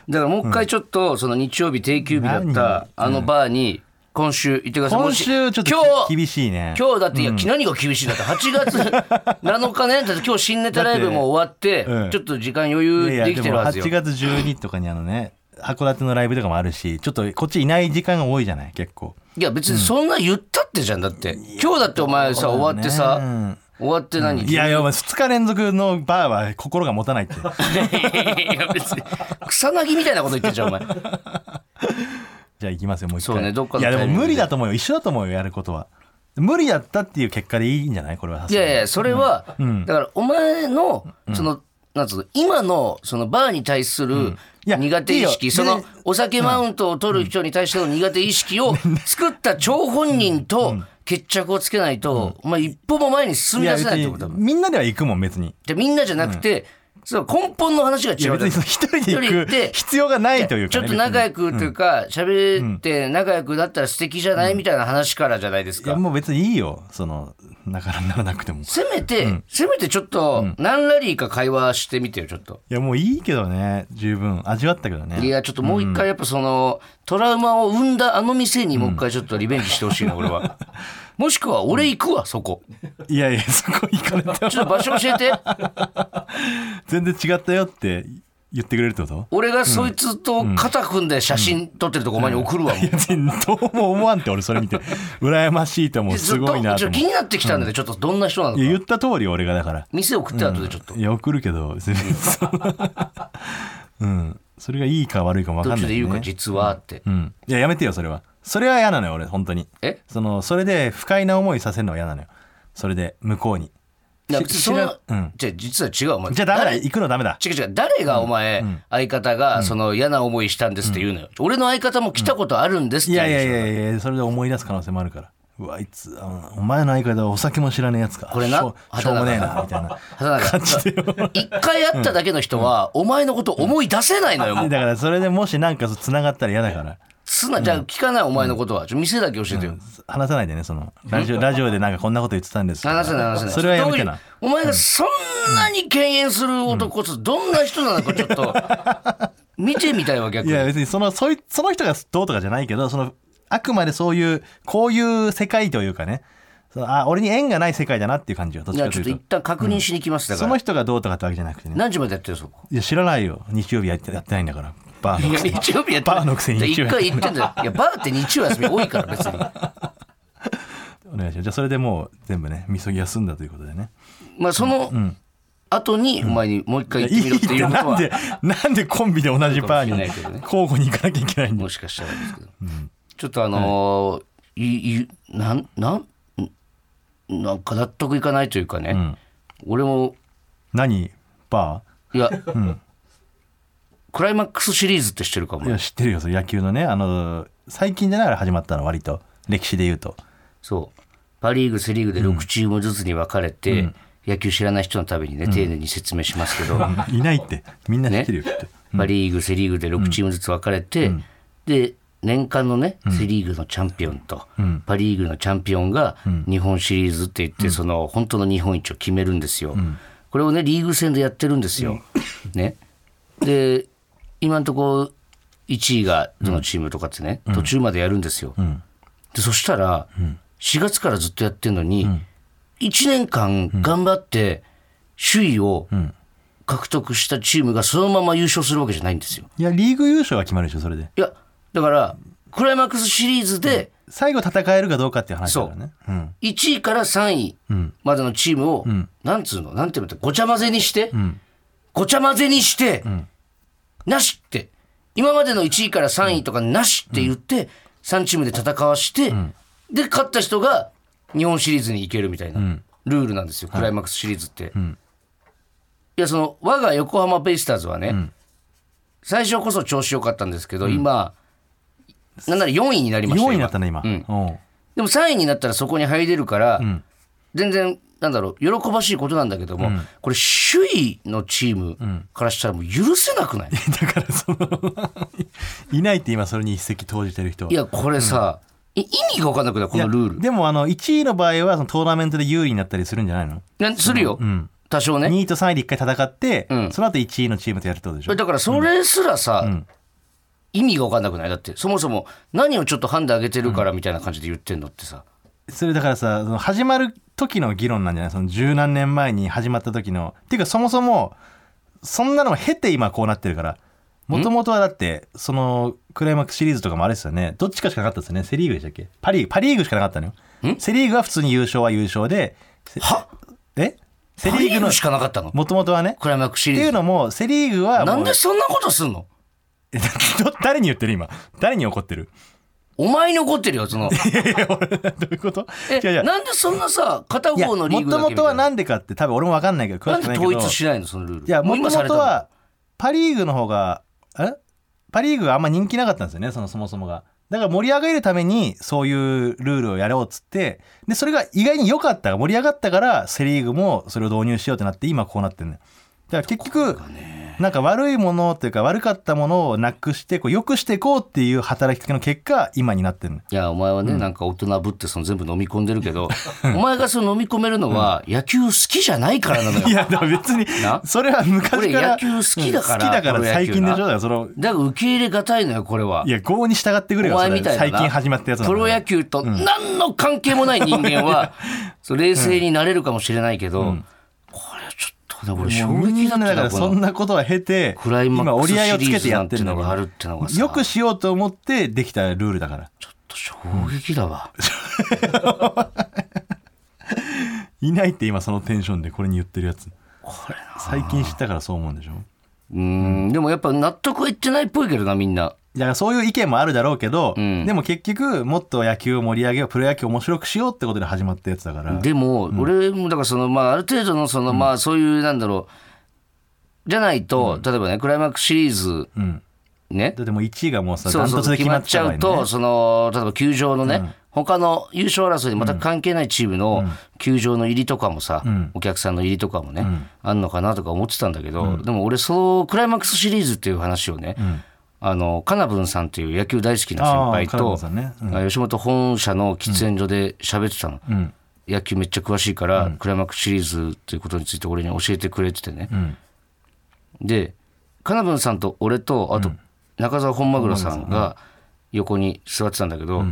[0.09, 3.83] らもう一回ちょっとその日曜日定休日だったあのバーに
[4.15, 4.99] 今週行ってください。
[4.99, 6.75] も今し週ちょっと今日厳しいね。
[6.79, 8.79] 今日だっていや、何が厳しいんだって8月
[9.45, 12.11] 7日ねだって今日新ネタライブも終わってうん。
[12.11, 13.85] ちょっと時間余裕いやいやできてるはずよ。
[13.85, 15.33] でも8月12とかにあのね
[15.63, 18.73] 函館のライブとかもあるしちょっとこっちいない時間が多いじゃない？
[18.75, 19.15] 結構。
[19.37, 21.01] いや別にそんな言ったってじゃん。
[21.01, 24.43] だって今日だってお前さ終わってさね終わって何？
[24.45, 27.35] いやいやお前2日連続のバーは心が持たないって。
[27.41, 29.03] いや別に
[29.49, 30.81] 草薙みたいなこと言ってんじゃんお前。
[32.59, 33.35] じゃあ行きますよもう一回。
[33.37, 34.75] そうねどっかのいやでも無理だと思うよ。
[34.75, 35.87] 一緒だと思うよやることは。
[36.37, 38.19] 無理だったっていう結果でいいんじゃない？
[38.19, 39.85] これはいやいやそれは、ん。
[39.85, 41.61] だからお前のその、
[41.95, 44.33] なんつうの今のそのバーに対するいや
[44.67, 45.53] 苦手意識、よ。
[45.53, 55.55] そのでお酒マウントを取る人に対しての苦手意識を作った張本人と決着をつけないと、お前一歩も前に進み出せないってことだもんみんなでは行くもん別に。
[55.67, 56.65] でみんなじゃなくて、
[57.05, 58.39] その根本の話が違う。
[58.39, 65.91] 別に一人で行く必要がないというか、ね、ちょっと仲良くというか喋って仲良くなったら素敵じゃないみたいな話からじゃないですか。
[65.91, 66.85] いやもう別にいいよ。
[66.91, 67.35] その
[67.67, 68.63] 仲にならなくても。
[68.63, 72.61] いせめて、せめてちょっと何ラリーか会話してみてよちょっと。
[72.69, 73.87] やもういいけどね。
[73.91, 74.43] 十分。
[74.45, 75.25] 味わったけどね。
[75.25, 80.57] いやちょっともう一回やっぱその、トラウマを生んだあの店にもう一回ちょっとリベンジしてほしいな、 俺は。
[81.19, 82.63] もしくは俺行くわそこ。
[83.09, 84.35] いやいやそこ行かれても。
[84.35, 85.33] ちょっと場所教えて。
[86.89, 88.05] 全然違ったよって
[88.53, 89.27] 言ってくれるってこと？
[89.31, 92.85] 俺がそいつと肩組んで写真撮ってるとこお前に送るわもう。
[92.85, 94.79] いや全然どうも思わんって俺それ見て。
[95.21, 96.19] 羨ましいと思う。
[96.19, 98.63] すごいなと思うちょっと気になってきたんで、ちょっとどんな人なのか。
[98.63, 99.87] いや言った通り俺がだから。
[99.93, 100.95] 店送って後でちょっと。
[100.95, 102.51] いや送るけど別にそ
[104.01, 104.41] うん。
[104.59, 107.03] それがいいか悪いかも分どかんないで言うか実はって。
[107.07, 107.35] うん。
[107.47, 108.23] いややめてよそれは。
[108.43, 109.67] それは嫌なのよ俺本当に。
[109.81, 110.03] え？
[110.09, 112.29] そのそれで不快な思いさせるのは嫌なのよ。
[112.75, 113.71] それで向こうに
[114.49, 114.97] その
[115.37, 116.33] じゃあ実は違うお前。
[116.33, 116.81] じゃあダメだ誰？
[116.81, 117.39] 行くのダメだ。
[117.45, 117.71] 違う違う。
[117.75, 123.47] 誰がお前、相方がその嫌な思いしたんですって言うのよ、俺の相方も来たことあるんですっていやい言うん。
[123.47, 125.31] でしょやいやいやそれで思い出す可能性もあるから。
[125.59, 128.31] うわあいつあのお前の相方はお酒も知らねえやつか。
[128.33, 128.59] これな？
[128.59, 129.99] しょうしょうもねえなみたいな。
[130.17, 136.99] 畑中一回会っただけの人は、お前のこと思い出せないのよだからそれでもしなんかつながったら嫌だから
[137.35, 138.87] つなじゃあ聞かないお前のことは。
[138.87, 140.93] ちょ店だけ教えてよ、話さないでねその。
[141.09, 143.55] ラジオラジオでなんかこんなこと言ってたんです話せない話せない。
[143.55, 144.19] それはやめてな。
[144.43, 145.07] お前がそん
[145.57, 148.55] なに敬遠する男こそどんな人なのかちょっと。
[149.57, 150.53] 見てみたいわ逆に。
[150.53, 153.15] いや別にそのそいその人がどうとかじゃないけどその
[153.49, 156.23] あくまでそういうこういう世界というかね。
[156.75, 159.05] そのあ俺に縁がない世界だなっていう感じよどっいやちょっと。
[159.05, 161.77] ちかというと一旦確認しに来ますだから、その人がどうとかってわけじゃなくてね。
[161.79, 162.67] 何時までやってるそこ？
[162.71, 163.47] いや知らないよ。
[163.49, 165.55] 日曜日やってやってないんだからバーのくせに。
[165.61, 167.63] 日曜日やってバーのくせに一回言ってんだよ。
[167.63, 169.35] いやバーって日曜休み多いから別に。
[171.13, 171.43] お願いします。
[171.43, 173.91] じゃあそれでもう全部ねみそぎ休んだということでね。
[174.39, 174.91] まあその
[175.69, 178.13] 後にお前にもう一回行ってみろっていうことはなんで
[178.43, 180.07] なんでコンビで同じバーにね
[180.43, 182.47] 交互に行かなきゃいけないんだもしかしたらですけど、
[183.17, 184.23] ちょっとあのー
[184.57, 184.97] い。
[185.03, 186.07] いなんなん
[187.29, 189.19] なんか納得いかないというかね、ん。
[189.67, 190.15] 俺も。
[190.75, 191.11] 何？
[191.49, 191.83] バ
[192.15, 192.31] いや、
[194.13, 196.21] クライマックスシリーズって知ってるかもーいや知ってるよ。
[196.21, 200.17] それ野球のねあの最近じゃないから始まったの割と歴史で言うと。
[200.61, 201.01] そう。
[201.41, 203.93] パ・リーグセ・リーグで6チームずつに分かれて、
[204.27, 206.79] 野球知らない人のためにね丁寧に説明しますけど、
[207.11, 207.65] いないって。
[207.89, 208.67] みんな知ってるよ、きっと。
[208.97, 211.11] パ・リーグ、セ・リーグで6チームずつ分かれて、
[211.67, 214.47] で年間のね、セ・リーグのチャンピオンと、
[214.87, 216.17] パ・リーグのチャンピオンが
[216.49, 219.77] 日本シリーズって言って、その本当の日本一を決めるんですよ。
[220.31, 222.01] これをねリーグ戦でやってるんですよ。
[222.55, 222.77] ね、
[223.41, 223.87] で
[224.43, 225.13] 今のところ
[225.69, 228.55] 1位がどのチームとかってね、途中までやるんですよ。
[229.35, 230.09] でそしたら、
[230.61, 232.07] 4月からずっとやってるのに、
[232.81, 234.65] 1年間頑張って
[235.17, 235.89] 首位を
[236.67, 239.49] 獲得したチームがそのまま優勝するわけじゃないんですよ。
[239.57, 241.09] いやリーグ優勝が決まるでしょそれで。
[241.17, 241.33] いや
[241.73, 242.17] だから
[242.51, 245.93] クライマックスシリーズで最後戦えるかどうかっていう話だからね。
[246.09, 246.13] う。
[246.13, 246.35] ん。
[246.43, 247.57] 1位から3位
[248.03, 248.87] までのチームを、
[249.23, 251.13] なんつうのなんていうのごちゃ混ぜにして、
[251.93, 253.05] ごちゃ混ぜにして、
[254.07, 254.69] なしって。
[255.15, 257.69] 今までの1位から3位とかなしって言って、
[258.03, 259.33] 3チームで戦わして、
[259.93, 260.91] で勝った人が
[261.37, 264.73] 日本シリーズに行けるみたいなルールなんですよ、クライマックスシリーズって。
[266.17, 268.31] いやその我が横浜ベイスターズはね、
[269.23, 271.35] 最初こそ調子良かったんですけど、今
[272.49, 276.81] なんなら4位になりました4位になったね今、でも3位になったらそこに入れるから、
[277.55, 280.37] 全然なんだろう喜ばしいことなんだけども、これ
[280.73, 281.99] 首位のチーム
[282.33, 285.11] からしたらもう許せなくない、 だからその
[285.93, 287.73] いないって今それに一石投じてる人は。
[287.73, 288.61] いやこれさ、
[288.95, 289.89] い意味が分かんなくない？
[289.89, 290.41] このルール。
[290.41, 293.97] でもあの1位の場合はそのトーナメントで有利になったりするんじゃないの？
[293.97, 294.39] するよ、
[294.89, 295.29] 多少ね。
[295.29, 296.93] 2位と3位で1回戦って、うん。
[296.93, 298.37] その後1位のチームとやるってことでしょ？
[298.37, 299.69] だからそれすらさ、
[300.73, 301.49] 意味が分かんなくない？
[301.49, 305.25] だってそもそも何をちょっとハンデ上げてるからみたいな感じで言ってんのってさ、
[305.69, 308.31] それだからさその始まる時の議論なんじゃない？
[308.33, 310.35] その十何年前に始まった時の。
[310.45, 311.35] っていうかそもそも
[312.03, 313.79] そんなのを経て今こうなってるから。
[314.29, 317.55] もともとはだってそのクライマックスシリーズとかもあれですよね。
[317.59, 318.45] どっちかしかなかったですよね。
[318.45, 319.09] セ・リーグでしたっけ？
[319.21, 320.77] パ・リーグパ・リーグしかなかったのよ。
[320.79, 323.29] セ・リーグは普通に優勝は優勝でせは？
[323.77, 323.97] え？
[324.37, 325.51] セ・リーグのしかなかったの？
[325.53, 326.17] もともとはね。
[326.21, 326.83] クライマックスシリーズ。
[326.83, 329.27] っていうのもセ・リーグはなんでそんなことすんの？
[330.63, 331.29] 誰に言ってる今？
[331.61, 332.29] 誰に怒ってる？
[332.97, 334.11] お前に怒ってるよその。
[334.13, 335.67] いやいや俺どういうこと？
[335.91, 336.25] え違う違う。
[336.25, 338.49] なんでそんなさ片いや方のリーもともとグだけみたいな。
[338.51, 340.49] はなんでかって多分俺も分かんないけど詳なんでしくないけど。
[340.59, 341.47] 統一しないのそのルール。
[341.47, 342.21] いやもともう今されたの。
[342.21, 342.49] とは
[342.99, 344.03] パ・リーグの方が
[344.39, 344.53] え？
[345.11, 347.25] パ・リーグがあんま人気なかったんですよねそのそもそもが。
[347.51, 355.81] だから盛り上げるためにそういうルールをやろうっつってでそれが意外に良かった盛り上がったからセ・リーグもそれを導入しようってなって今こうなってんのよ。
[356.31, 356.99] だから結局
[357.59, 363.41] なんか悪いものというか悪かったものをなくしてこう良くしていこうっていう働きかけの結果今になってるの。
[363.41, 366.29] いやお前はね、なんか大人ぶってその全部飲み込んでるけど
[366.65, 369.89] お前がその飲み込めるのは野球好きじゃないからなのよ。
[369.89, 371.01] いやだから別にな？
[371.05, 373.97] それは昔から俺野球好きだからうん好きだから最近でしょ？
[373.99, 376.25] だからそのだから受け入れがたいのよこれは。
[376.27, 377.91] いや業に従ってくれよお前みたいなな。
[377.91, 381.53] 最近始まったやつプロ野球と何の関係もない人間は、
[382.03, 384.03] そう冷静になれるかもしれないけど、これ
[385.43, 392.91] はちょっとね俺衝撃だったからそんなことは経てクライマ今ックス折り合いをつけてやってるシリーズなんてのがあるってのがさよくしようと思ってできたルールだから。
[393.35, 393.55] 衝
[393.91, 394.51] 撃だわ、
[397.81, 399.89] いないって今そのテンションでこれに言ってるやつ。
[400.23, 402.13] これな最近知ったからそう思うんでしょ？
[402.73, 407.65] うーんでもやっぱ納得はいってないっぽいけどなみんなだからそういう意見もあるだろうけど、ん。
[407.65, 411.99] でも結局もっと野球を盛り上げようプロ野球を面白くしようってことで始まったやつだから。
[411.99, 415.69] でも、俺もだからそのまあある程度のその、まあそういうなんだろ
[416.87, 419.43] うじゃないと、例えばねクライマックスシリーズうん。
[419.91, 426.85] ね、だってもう1位がもうさダントツで決まっちゃうとその例えば球場のね、他の優勝争いに全く関係ないチームの
[427.19, 429.87] 球場の入りとかもさ、お客さんの入りとかもね、
[430.23, 434.37] あんのかなとか思ってたんだけど、でも俺そのクライマックスシリーズっていう話をね、
[435.05, 438.13] あのカナブンさんっていう野球大好きな先輩とね。
[438.23, 438.37] うん。
[438.37, 441.35] あ吉本本社の喫煙所で喋ってたの、ん。
[441.67, 446.17] 野球めっちゃ詳しいから、クライマックスシリーズっていうことについて俺に教えてくれててね、ん。
[447.21, 447.53] で
[448.05, 449.51] カナブンさんと俺とあと
[449.99, 451.37] 中澤本マグロさんが
[451.91, 453.25] 横に座ってたんだけど、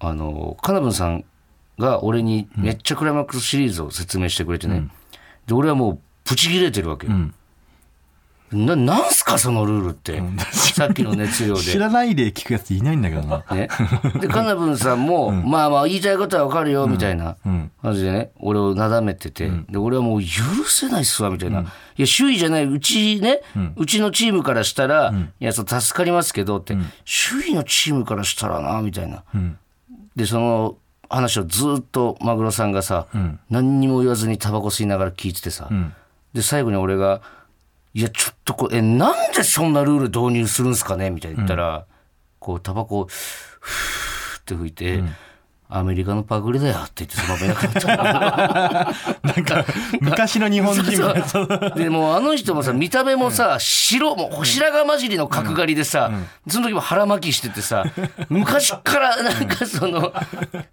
[0.00, 1.24] あのカナブンさん
[1.78, 4.88] が俺にめっちゃクライマックスシリーズを説明してくれてね、
[5.46, 7.32] で俺はもうブチ切れてるわけよ、ん
[8.52, 11.60] ななんすかそのルールって、さっきの熱量で。
[11.64, 13.44] 知らないで聞くやついないんだけどな。
[13.50, 13.68] ね、
[14.20, 17.36] でカナブンさんも、まあまあ言いたいことはわかるよみたいな
[17.82, 20.28] 感じでね俺をなだめてて、で俺はもう許
[20.66, 21.64] せないっすわみたいな、い
[21.96, 23.40] や首位じゃないうちね、
[23.76, 26.76] うちのチームからしたら、いやそう助かりますけどって、
[27.30, 29.24] 首位のチームからしたらなみたいな、
[30.14, 30.76] でその
[31.08, 33.06] 話をずっとマグロさんがさ、
[33.50, 35.68] 何にも言わずにタバコ吸いながら聞いててさ、
[36.34, 37.20] で最後に俺が
[37.94, 41.86] 「いやちょっとこれえなんでそんなルール導入するんすかね?」みたいな言ったら、
[42.38, 45.02] こうタバコをふーって吹いて、
[45.74, 47.86] アメリカのパクリだよって言ってその場いなかった
[49.28, 49.64] なんか
[50.00, 51.26] 昔の日本人みたいな。
[51.26, 56.10] そうでもうあの人もさ見た目もさ白もう白髪混じりの角刈りでさ、
[56.48, 57.84] その時も腹巻きしててさ
[58.28, 60.12] 昔からなんかその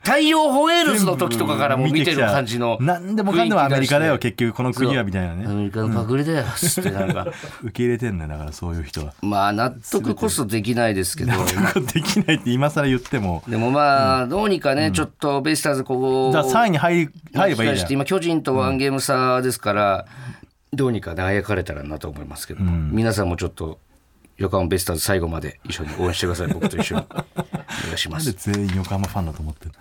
[0.03, 7.27] 太陽ホエールズの時とかからも見てる感じの何でもかんでもアメリカだよ結局この国はみたいなアねメリカのパクリだよっつってなんか、
[7.63, 9.13] 受け入れてんだよだからそういう人は。
[9.21, 11.31] まあ納得こそできないですけど。
[11.93, 13.43] できないって今更言っても。
[13.47, 17.88] でもまあどうにかねちょっとベイスターズここじゃあ3位に入り入ればいいじゃん。
[17.88, 20.06] て今巨人とワンゲーム差ですから、
[20.73, 22.63] どうにかねあやかれたらなと思いますけど。
[22.63, 23.80] も、皆さんもちょっと
[24.38, 26.47] 横浜ベイスターズ最後まで一緒に応援してください。
[26.47, 27.06] 僕と一緒に。
[27.12, 28.32] お願いします。
[28.34, 29.71] 全員横浜ファンだと思ってる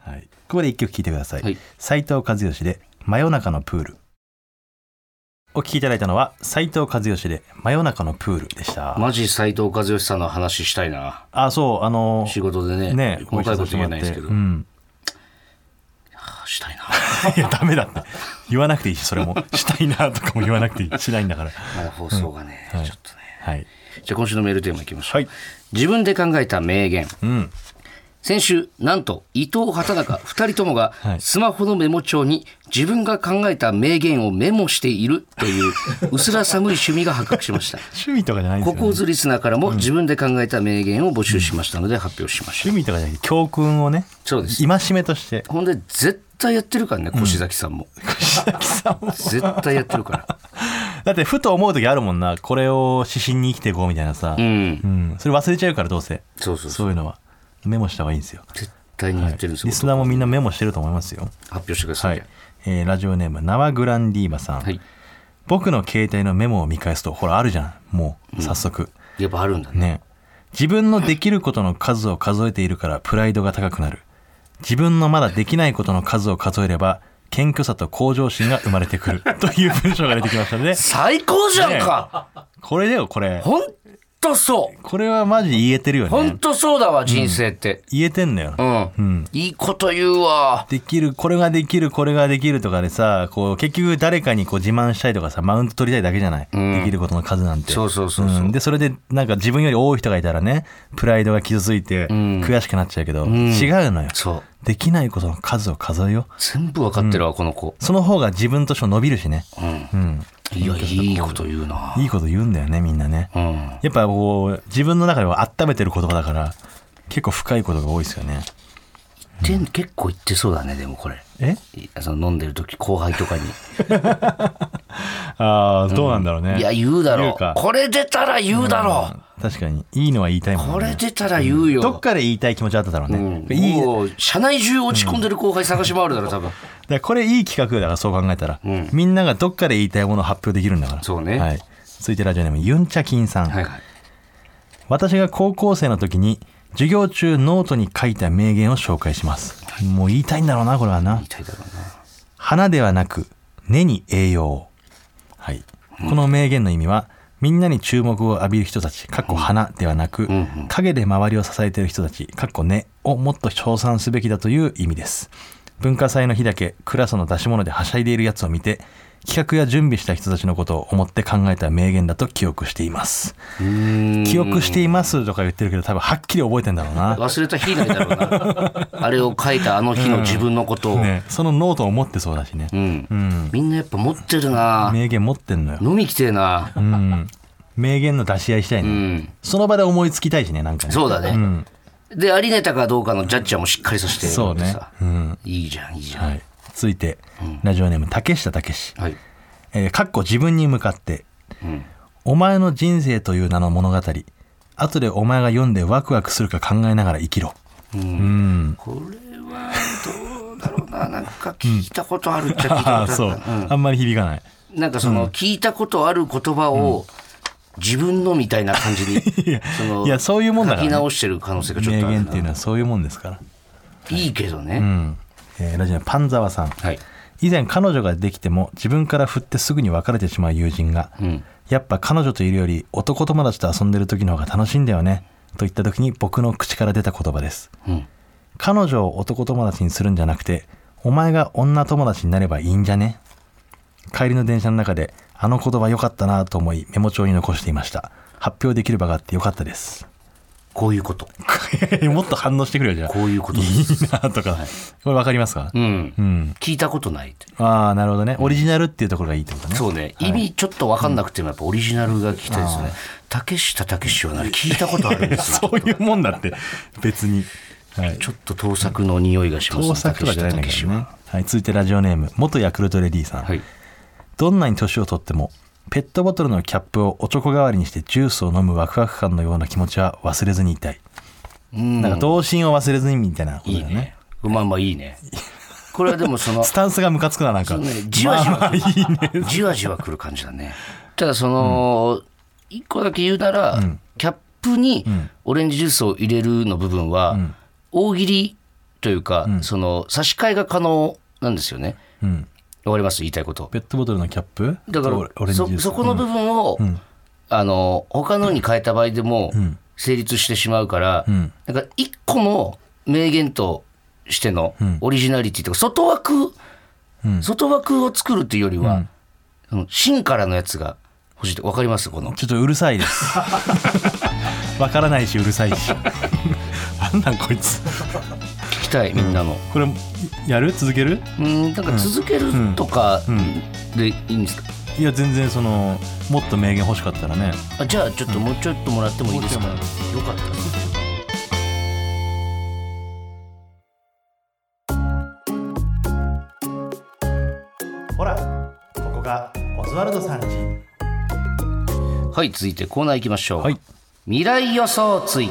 [0.00, 0.22] はい。
[0.48, 1.58] ここで一曲聴いてください、はい。
[1.78, 3.96] 斉藤和義で真夜中のプール
[5.54, 11.24] お聴きいただいたのは斉藤和義で真夜中のプールでした、マジ斉藤和義さんの話したいな。
[11.32, 14.66] あそうあの仕事でねね細かいこと言えないですけど、うん。
[16.48, 17.32] したいな。
[17.36, 18.02] いやダメだって。
[18.48, 19.34] 言わなくていいしそれも。
[19.52, 21.50] したいなとかも言わなくていいしないんだから。
[21.76, 22.86] まだ放送がね、はい。
[22.86, 23.16] ちょっとね。
[23.40, 23.66] はい
[24.04, 25.28] じゃあ今週のメールテーマいきましょう、はい。
[25.72, 27.06] 自分で考えた名言。
[27.22, 27.50] うん
[28.22, 31.20] 先週なんと伊藤畑中2人ともがはい。
[31.20, 35.72] スマホのメモ帳に自分が考えた名言をメモしているという
[36.12, 37.78] 薄ら寒い趣味が発覚しました。
[37.92, 44.04] 趣味とかじゃないんですよ、ね、ココーズリスナーからも自分で考えた名言を募集しましたので発表しました、趣味とかじゃなくて教訓をね。
[44.24, 44.66] そうです。
[44.66, 45.44] 戒めとして。
[45.48, 47.86] ほんで絶対やってるからね越崎さんも、
[49.14, 50.38] 絶対やってるから。
[51.04, 52.36] だってふと思う時あるもんな。
[52.40, 54.44] これを指針に生きていこうみたいなさ、うん。
[54.44, 55.16] うん。
[55.18, 56.22] それ忘れちゃうからどうせ。
[56.36, 56.70] そうそうそう。
[56.72, 57.18] そういうのは
[57.64, 58.42] メモした方がいいんですよ。
[58.54, 61.28] 絶対にやってるんですよ、リスナーもみんなメモしてると思いますよ。
[61.50, 62.18] 発表してくださ、はい。
[62.18, 62.22] い、
[62.66, 64.80] えーラジオネームナワグランディーバさん、はい。
[65.46, 67.96] 僕の携帯のメモを見返すとほらあるじゃん。
[67.96, 69.80] もう早速、やっぱあるんだね。
[69.80, 70.00] ね。
[70.52, 74.00] 自分のできることの数を数えているからプライドが高くなる。
[74.60, 79.22] 自分のまだできないことの数を数えれば謙虚さと向上心が生まれてくる。
[79.40, 82.28] という文章が出てきましたので 最高じゃんか、
[82.60, 83.40] これだよこれ。
[83.40, 83.58] ほ
[84.18, 84.82] んとそう。
[84.82, 86.10] これはマジ言えてるよね。
[86.10, 87.82] ほんとそうだわ人生って。
[87.90, 89.24] 言えてんだよ、うん、うん。
[89.32, 90.66] いいこと言うわ。
[90.68, 97.72] できるこれができるこれができるとかでさこう結局誰かにこう自慢したいとかさマウント取りたいだけじゃない、できることの数なんて。
[97.72, 98.40] そうそうそうそう。
[98.42, 98.52] ん。
[98.52, 100.64] でそれでなんか自分より多い人がいたらね
[100.96, 104.08] プライドが傷ついて悔しくなっちゃうけど、違うのよ。
[104.12, 104.42] そう。
[104.64, 106.32] できないことの数を数えよう。
[106.38, 107.76] 全部わかってるわ、この子。
[107.78, 109.44] その方が自分としても伸びるしね、
[109.94, 111.94] うん、いやいいこと言うな。
[111.98, 113.78] いいこと言うんだよねみんなね、うん。
[113.82, 116.54] やっぱこう自分の中では温めてる言葉だから
[117.08, 118.40] 結構深いことが多いですよね
[119.42, 121.16] で結構言ってそうだねでもこれ。
[121.40, 121.56] え？
[121.76, 123.42] いその飲んでる時後輩とかに。
[125.40, 129.84] ああどうなんだろうね、いや言うだろ言うこれ出たら言うだろ確かに。
[129.92, 130.74] いいのは言いたいもんうね。
[130.74, 136.50] これ出たら言うよ、どっかで言いたい気持ちあっただろうね、もう社内中落ち込んでる後輩探し回るだろ多分。
[136.88, 138.58] らこれいい企画だからそう考えたら、
[138.92, 141.02] みんながどっかで言いたいものを発表できるんだから。
[141.04, 141.38] そうね。
[141.38, 141.60] はい、
[142.00, 143.80] 続いてラジオネームユンチャキンさん、はいはい。
[144.88, 146.40] 私が高校生の時に
[146.72, 149.64] 授業中ノートに書いた名言を紹介します。
[149.84, 151.16] もう言いたいんだろうなこれはな。
[151.16, 151.66] 言いたいだろうな。
[152.36, 153.26] 花ではなく
[153.68, 154.46] 根に栄養。
[154.46, 154.68] を
[155.36, 155.64] はい、
[156.08, 157.08] この名言の意味は
[157.40, 160.28] みんなに注目を浴びる人たちかっこ花ではなく、
[160.68, 165.30] 影で周りを支えている人たちかっこ根をもっと称賛すべきだという意味です。
[165.80, 168.80] 文化祭の日だけクラスの出し物ではしゃいでいるやつを見て
[169.26, 173.34] 企画や準備した人たちのことを思って考えた名言だと記憶しています。
[173.58, 177.16] 記憶していますとか言ってるけど多分はっきり覚えてんだろうな。
[177.16, 178.88] 忘れた日ないだろうな。
[179.06, 183.06] あれを書いたあの日の自分のことを、ね、そのノートを持ってそうだしね、うん。
[183.10, 184.90] うん、みんなやっぱ持ってるな。
[184.92, 186.70] 名言持ってんのよ、飲みきてえな。
[186.74, 187.26] うん、
[187.76, 189.28] 名言の出し合いしたいね、うん。
[189.42, 190.92] その場で思いつきたいしねなんかね。
[190.92, 191.66] そうだね、ん。
[192.14, 194.72] でありネタかどうかのジャッジはもうしっかりさせてそうね。
[194.72, 194.88] さ。
[195.02, 195.38] うん。
[195.44, 196.24] いいじゃんいいじゃん。
[196.28, 196.42] はい
[196.74, 197.18] 続いて、
[197.62, 199.16] ラジオネーム竹下武史はい、
[199.72, 201.24] えーかっこ自分に向かって
[201.62, 201.84] うん。
[202.24, 204.00] お前の人生という名の物語
[204.76, 207.54] 後でお前が読んでワクワクするか考えながら生きろ。
[207.94, 209.72] うん、これは
[210.04, 211.08] どうだろうな。
[211.08, 213.40] なんか聞いたことあるっちゃ聞いたことある。
[213.66, 213.82] う、あん。
[213.82, 214.42] まり響かない。
[214.74, 217.06] なんかその聞いたことある言葉を
[217.78, 219.22] 自分のみたいな感じに
[219.78, 220.88] そのいやそういうもんだからね。
[220.88, 223.40] 書き直してる可能性がちょっ名とある言っていうのはそういうもんですから。
[224.10, 225.18] いいけどね、うん、
[225.60, 226.68] えーラジオネームパンザワさん。
[226.68, 226.98] はい。
[227.40, 231.44] 以前彼女ができても自分から振ってすぐに別れてしまう友人が、ん。
[231.68, 237.70] やっぱ彼女といるより男友達と遊んでる時の方が楽しいんだよねと言った時に僕の口から出た言葉です。
[237.86, 238.06] うん。
[238.56, 240.66] 彼女を男友達にするんじゃなくて
[241.04, 243.20] お前が女友達になればいいんじゃね？
[244.12, 248.10] 帰りの電車の中であの言葉良かったなと思いメモ帳に残していました。
[248.40, 250.06] 発表できる場があって良かったです
[250.78, 251.28] こういうこと。
[252.08, 253.08] もっと反応してくれよじゃあ。
[253.08, 253.66] こういうこといい
[254.12, 254.56] なとか、
[255.02, 256.14] これ分かりますか、うん。
[256.16, 256.54] うん。
[256.60, 257.46] 聞いたことないって。
[257.58, 258.36] ああなるほどね。
[258.38, 259.74] オリジナルっていうところがいいってことね。
[259.74, 262.92] そうね、意味ちょっと分かんなくてもやっぱオリジナルが聞きたいですね。
[263.28, 265.58] 竹下武史はな聞いたことあるんですよ。
[265.68, 266.54] そういうもんだって。
[267.02, 267.44] 別に、
[267.96, 270.94] はい、ちょっと盗作の匂いがしますね盗作とかじゃないんだけどね。
[270.94, 273.60] は、はい、続いてラジオネーム元ヤクルトレディさん、はい。
[274.36, 275.50] どんなに年を取っても
[275.90, 281.00] ペットボトルのキャップをおちょこ代わりにしてジュースを飲むワクワク感のような気持ちは忘れずにいたい、
[281.74, 282.02] うん。
[282.02, 283.90] なんか童心を忘れずにみたいなことだよね。
[283.90, 284.14] いいね。
[284.42, 285.18] まあまあいいね。
[285.92, 287.78] これはでもそのスタンスがムカつくななんか、
[288.08, 288.58] じわじわ。
[288.58, 289.48] まあまあいいね。
[289.48, 290.74] じわじわくる感じだね。
[291.16, 292.22] ただその
[292.70, 293.80] 一個だけ言うなら、
[294.16, 295.04] キャップに
[295.44, 297.38] オレンジジュースを入れるの部分は、
[297.90, 298.56] 大喜利
[299.00, 301.96] というか、その差し替えが可能なんですよね。
[302.22, 302.48] うん
[302.88, 303.18] わかります？
[303.22, 303.64] 言いたいこと。
[303.66, 304.78] ペットボトルのキャップ？
[304.88, 306.78] だからそそこの部分を、
[307.48, 309.52] あの他のに変えた場合でも
[309.96, 311.52] 成立してしまうから、ん。
[311.66, 313.84] なんか一個の名言と
[314.28, 316.52] してのオリジナリティとか外枠、
[317.42, 319.06] 外枠を作るっていうよりは、
[319.70, 320.96] その芯からのやつが
[321.36, 322.10] 欲しいって分かります？
[322.10, 322.32] この。
[322.34, 323.38] ちょっとうるさいです。
[324.78, 325.92] わからないしうるさいし。
[327.12, 327.78] なんなんこいつ。
[327.78, 328.47] 聞
[328.88, 329.86] きたいみんなの、これ
[330.46, 330.72] やる？
[330.72, 331.20] 続ける？
[331.38, 333.20] うん、なんか続けるとか
[333.96, 334.68] でいいんですか、
[334.98, 335.98] いや全然その
[336.30, 337.52] もっと名言欲しかったらね。
[337.78, 340.78] あじゃあちょっともうちょっともらってもいいですか、よかったです。
[348.16, 348.36] ほら
[348.94, 350.46] ここがオズワルドさんち。
[352.34, 353.78] はい続いてコーナー行きましょう、はい。
[354.24, 355.50] 未来予想つい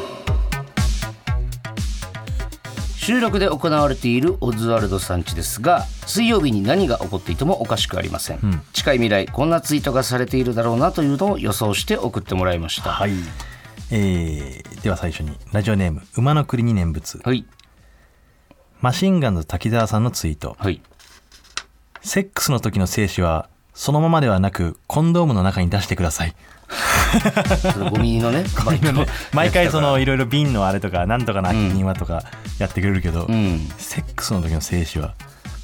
[3.07, 12.91] 収録で行われているオズワルドさんちですが水曜日に何が起こっていてもおかしくありません、近い未来こんなツイートがされているだろうなというのを予想して送ってもらいました。
[12.91, 13.11] はい、
[13.91, 17.21] えー、では最初にラジオネーム馬の栗に念仏。
[17.23, 17.45] はい。
[18.81, 20.57] マシンガンズ滝沢さんのツイート。
[20.59, 20.81] はい。
[22.01, 26.35] セックスの時の精子はそのままではなくコンドームの中に出してください
[27.73, 28.43] そのゴミのね
[29.33, 32.23] 毎回そのいろいろ瓶のあれとかなんとかな空き瓶はとか
[32.59, 33.69] やってくれるけど、うん。
[33.77, 35.13] セックスの時の精子は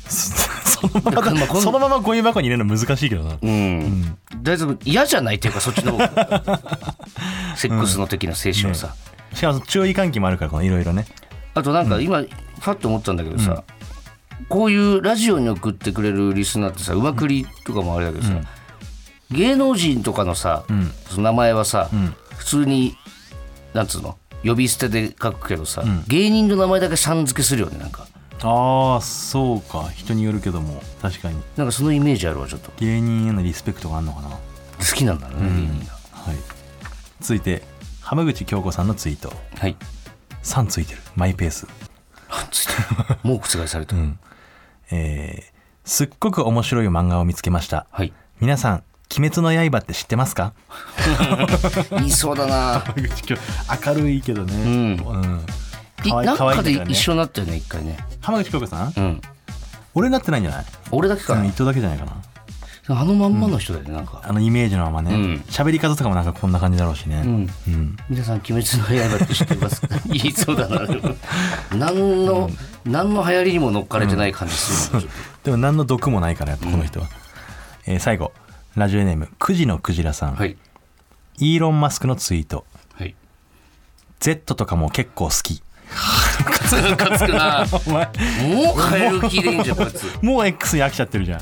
[0.07, 4.77] そ そのままだまあそのままゴミ箱に入れるの難しいけどな、うん、大丈夫？
[4.85, 5.97] 嫌じゃないっていうかそっちの
[7.55, 8.95] セックスの時の精子はさ、
[9.33, 11.05] しかも注意喚起もあるからこのいろいろね。
[11.53, 13.63] あとなんか今、ファッと思ったんだけどさ、
[14.49, 18.33] こういうラジオに送ってくれるリスナーってさうまくりとかもあれだけどさ、
[19.31, 20.63] 芸能人とかのさ、
[21.09, 21.89] その名前はさ、
[22.37, 22.95] 普通に
[23.73, 24.17] なんつうの？
[24.43, 28.07] 呼び捨てで書くけどさ、芸人の名前だけさん付けするよねなんか。
[28.41, 29.89] ああそうか。
[29.95, 30.83] 人によるけども。
[31.01, 31.41] 確かに。
[31.55, 32.71] なんかそのイメージあるわちょっと。
[32.77, 34.27] 芸人へのリスペクトがあるのかな？
[34.29, 34.39] は
[34.79, 35.93] 好きなんだろうね、芸人が。
[36.33, 36.37] い。
[37.21, 37.63] 続いて
[38.01, 39.31] 浜口京子さんのツイート。
[39.57, 39.77] はい。
[40.43, 40.99] 3ついてる。
[41.15, 41.65] マイペース。
[42.51, 42.73] ついて
[43.13, 43.17] る。
[43.23, 43.95] もう覆された、
[44.91, 45.53] えー
[45.85, 47.87] すっごく面白い漫画を見つけました。
[47.91, 48.13] はい。
[48.39, 48.83] 皆さん
[49.19, 50.53] 鬼滅の刃って知ってますか？
[51.97, 52.79] 言いそうだな。
[52.79, 53.35] 浜口京
[53.87, 54.53] 明るいけどね。
[54.53, 54.71] うん。
[54.71, 55.45] うん。
[56.05, 57.97] い可愛いなんかで一緒になったよね一回ね。
[58.21, 58.93] 浜口京子さん？
[58.95, 59.21] うん。
[59.95, 60.65] 俺なってないんじゃない？
[60.91, 61.35] 俺だけか。
[61.35, 62.13] なうん伊藤だけじゃないかな。
[62.89, 65.35] あのまんまの人だよねなんか、あのイメージのままうん。
[65.35, 67.21] ね喋、り方とかもなんかこんな感じだろうしね。
[67.23, 67.49] うん。
[67.67, 67.95] うん。
[68.09, 68.83] 皆さん「鬼滅の
[69.17, 69.79] 刃」って知ってます？
[69.81, 70.85] か 言いそうだな。
[70.85, 71.15] でも
[71.77, 72.49] 何の、
[72.83, 75.07] 何の流行りにも乗っかれてない感じする
[75.45, 77.07] でも何の毒もないからやっぱこの人は、
[77.85, 78.33] えー最後
[78.75, 80.57] ラジオネーム9時のクジラさん、とはい。
[81.37, 82.65] イーロン・マスクのツイート。
[82.95, 83.15] はい。
[84.19, 85.61] Z とかも結構好き。
[86.89, 87.65] ムカつくな。
[87.85, 88.05] お前。
[88.05, 90.17] もう変える気でいいんじゃんこいつ。
[90.23, 91.41] もう X に飽きちゃってるじゃん。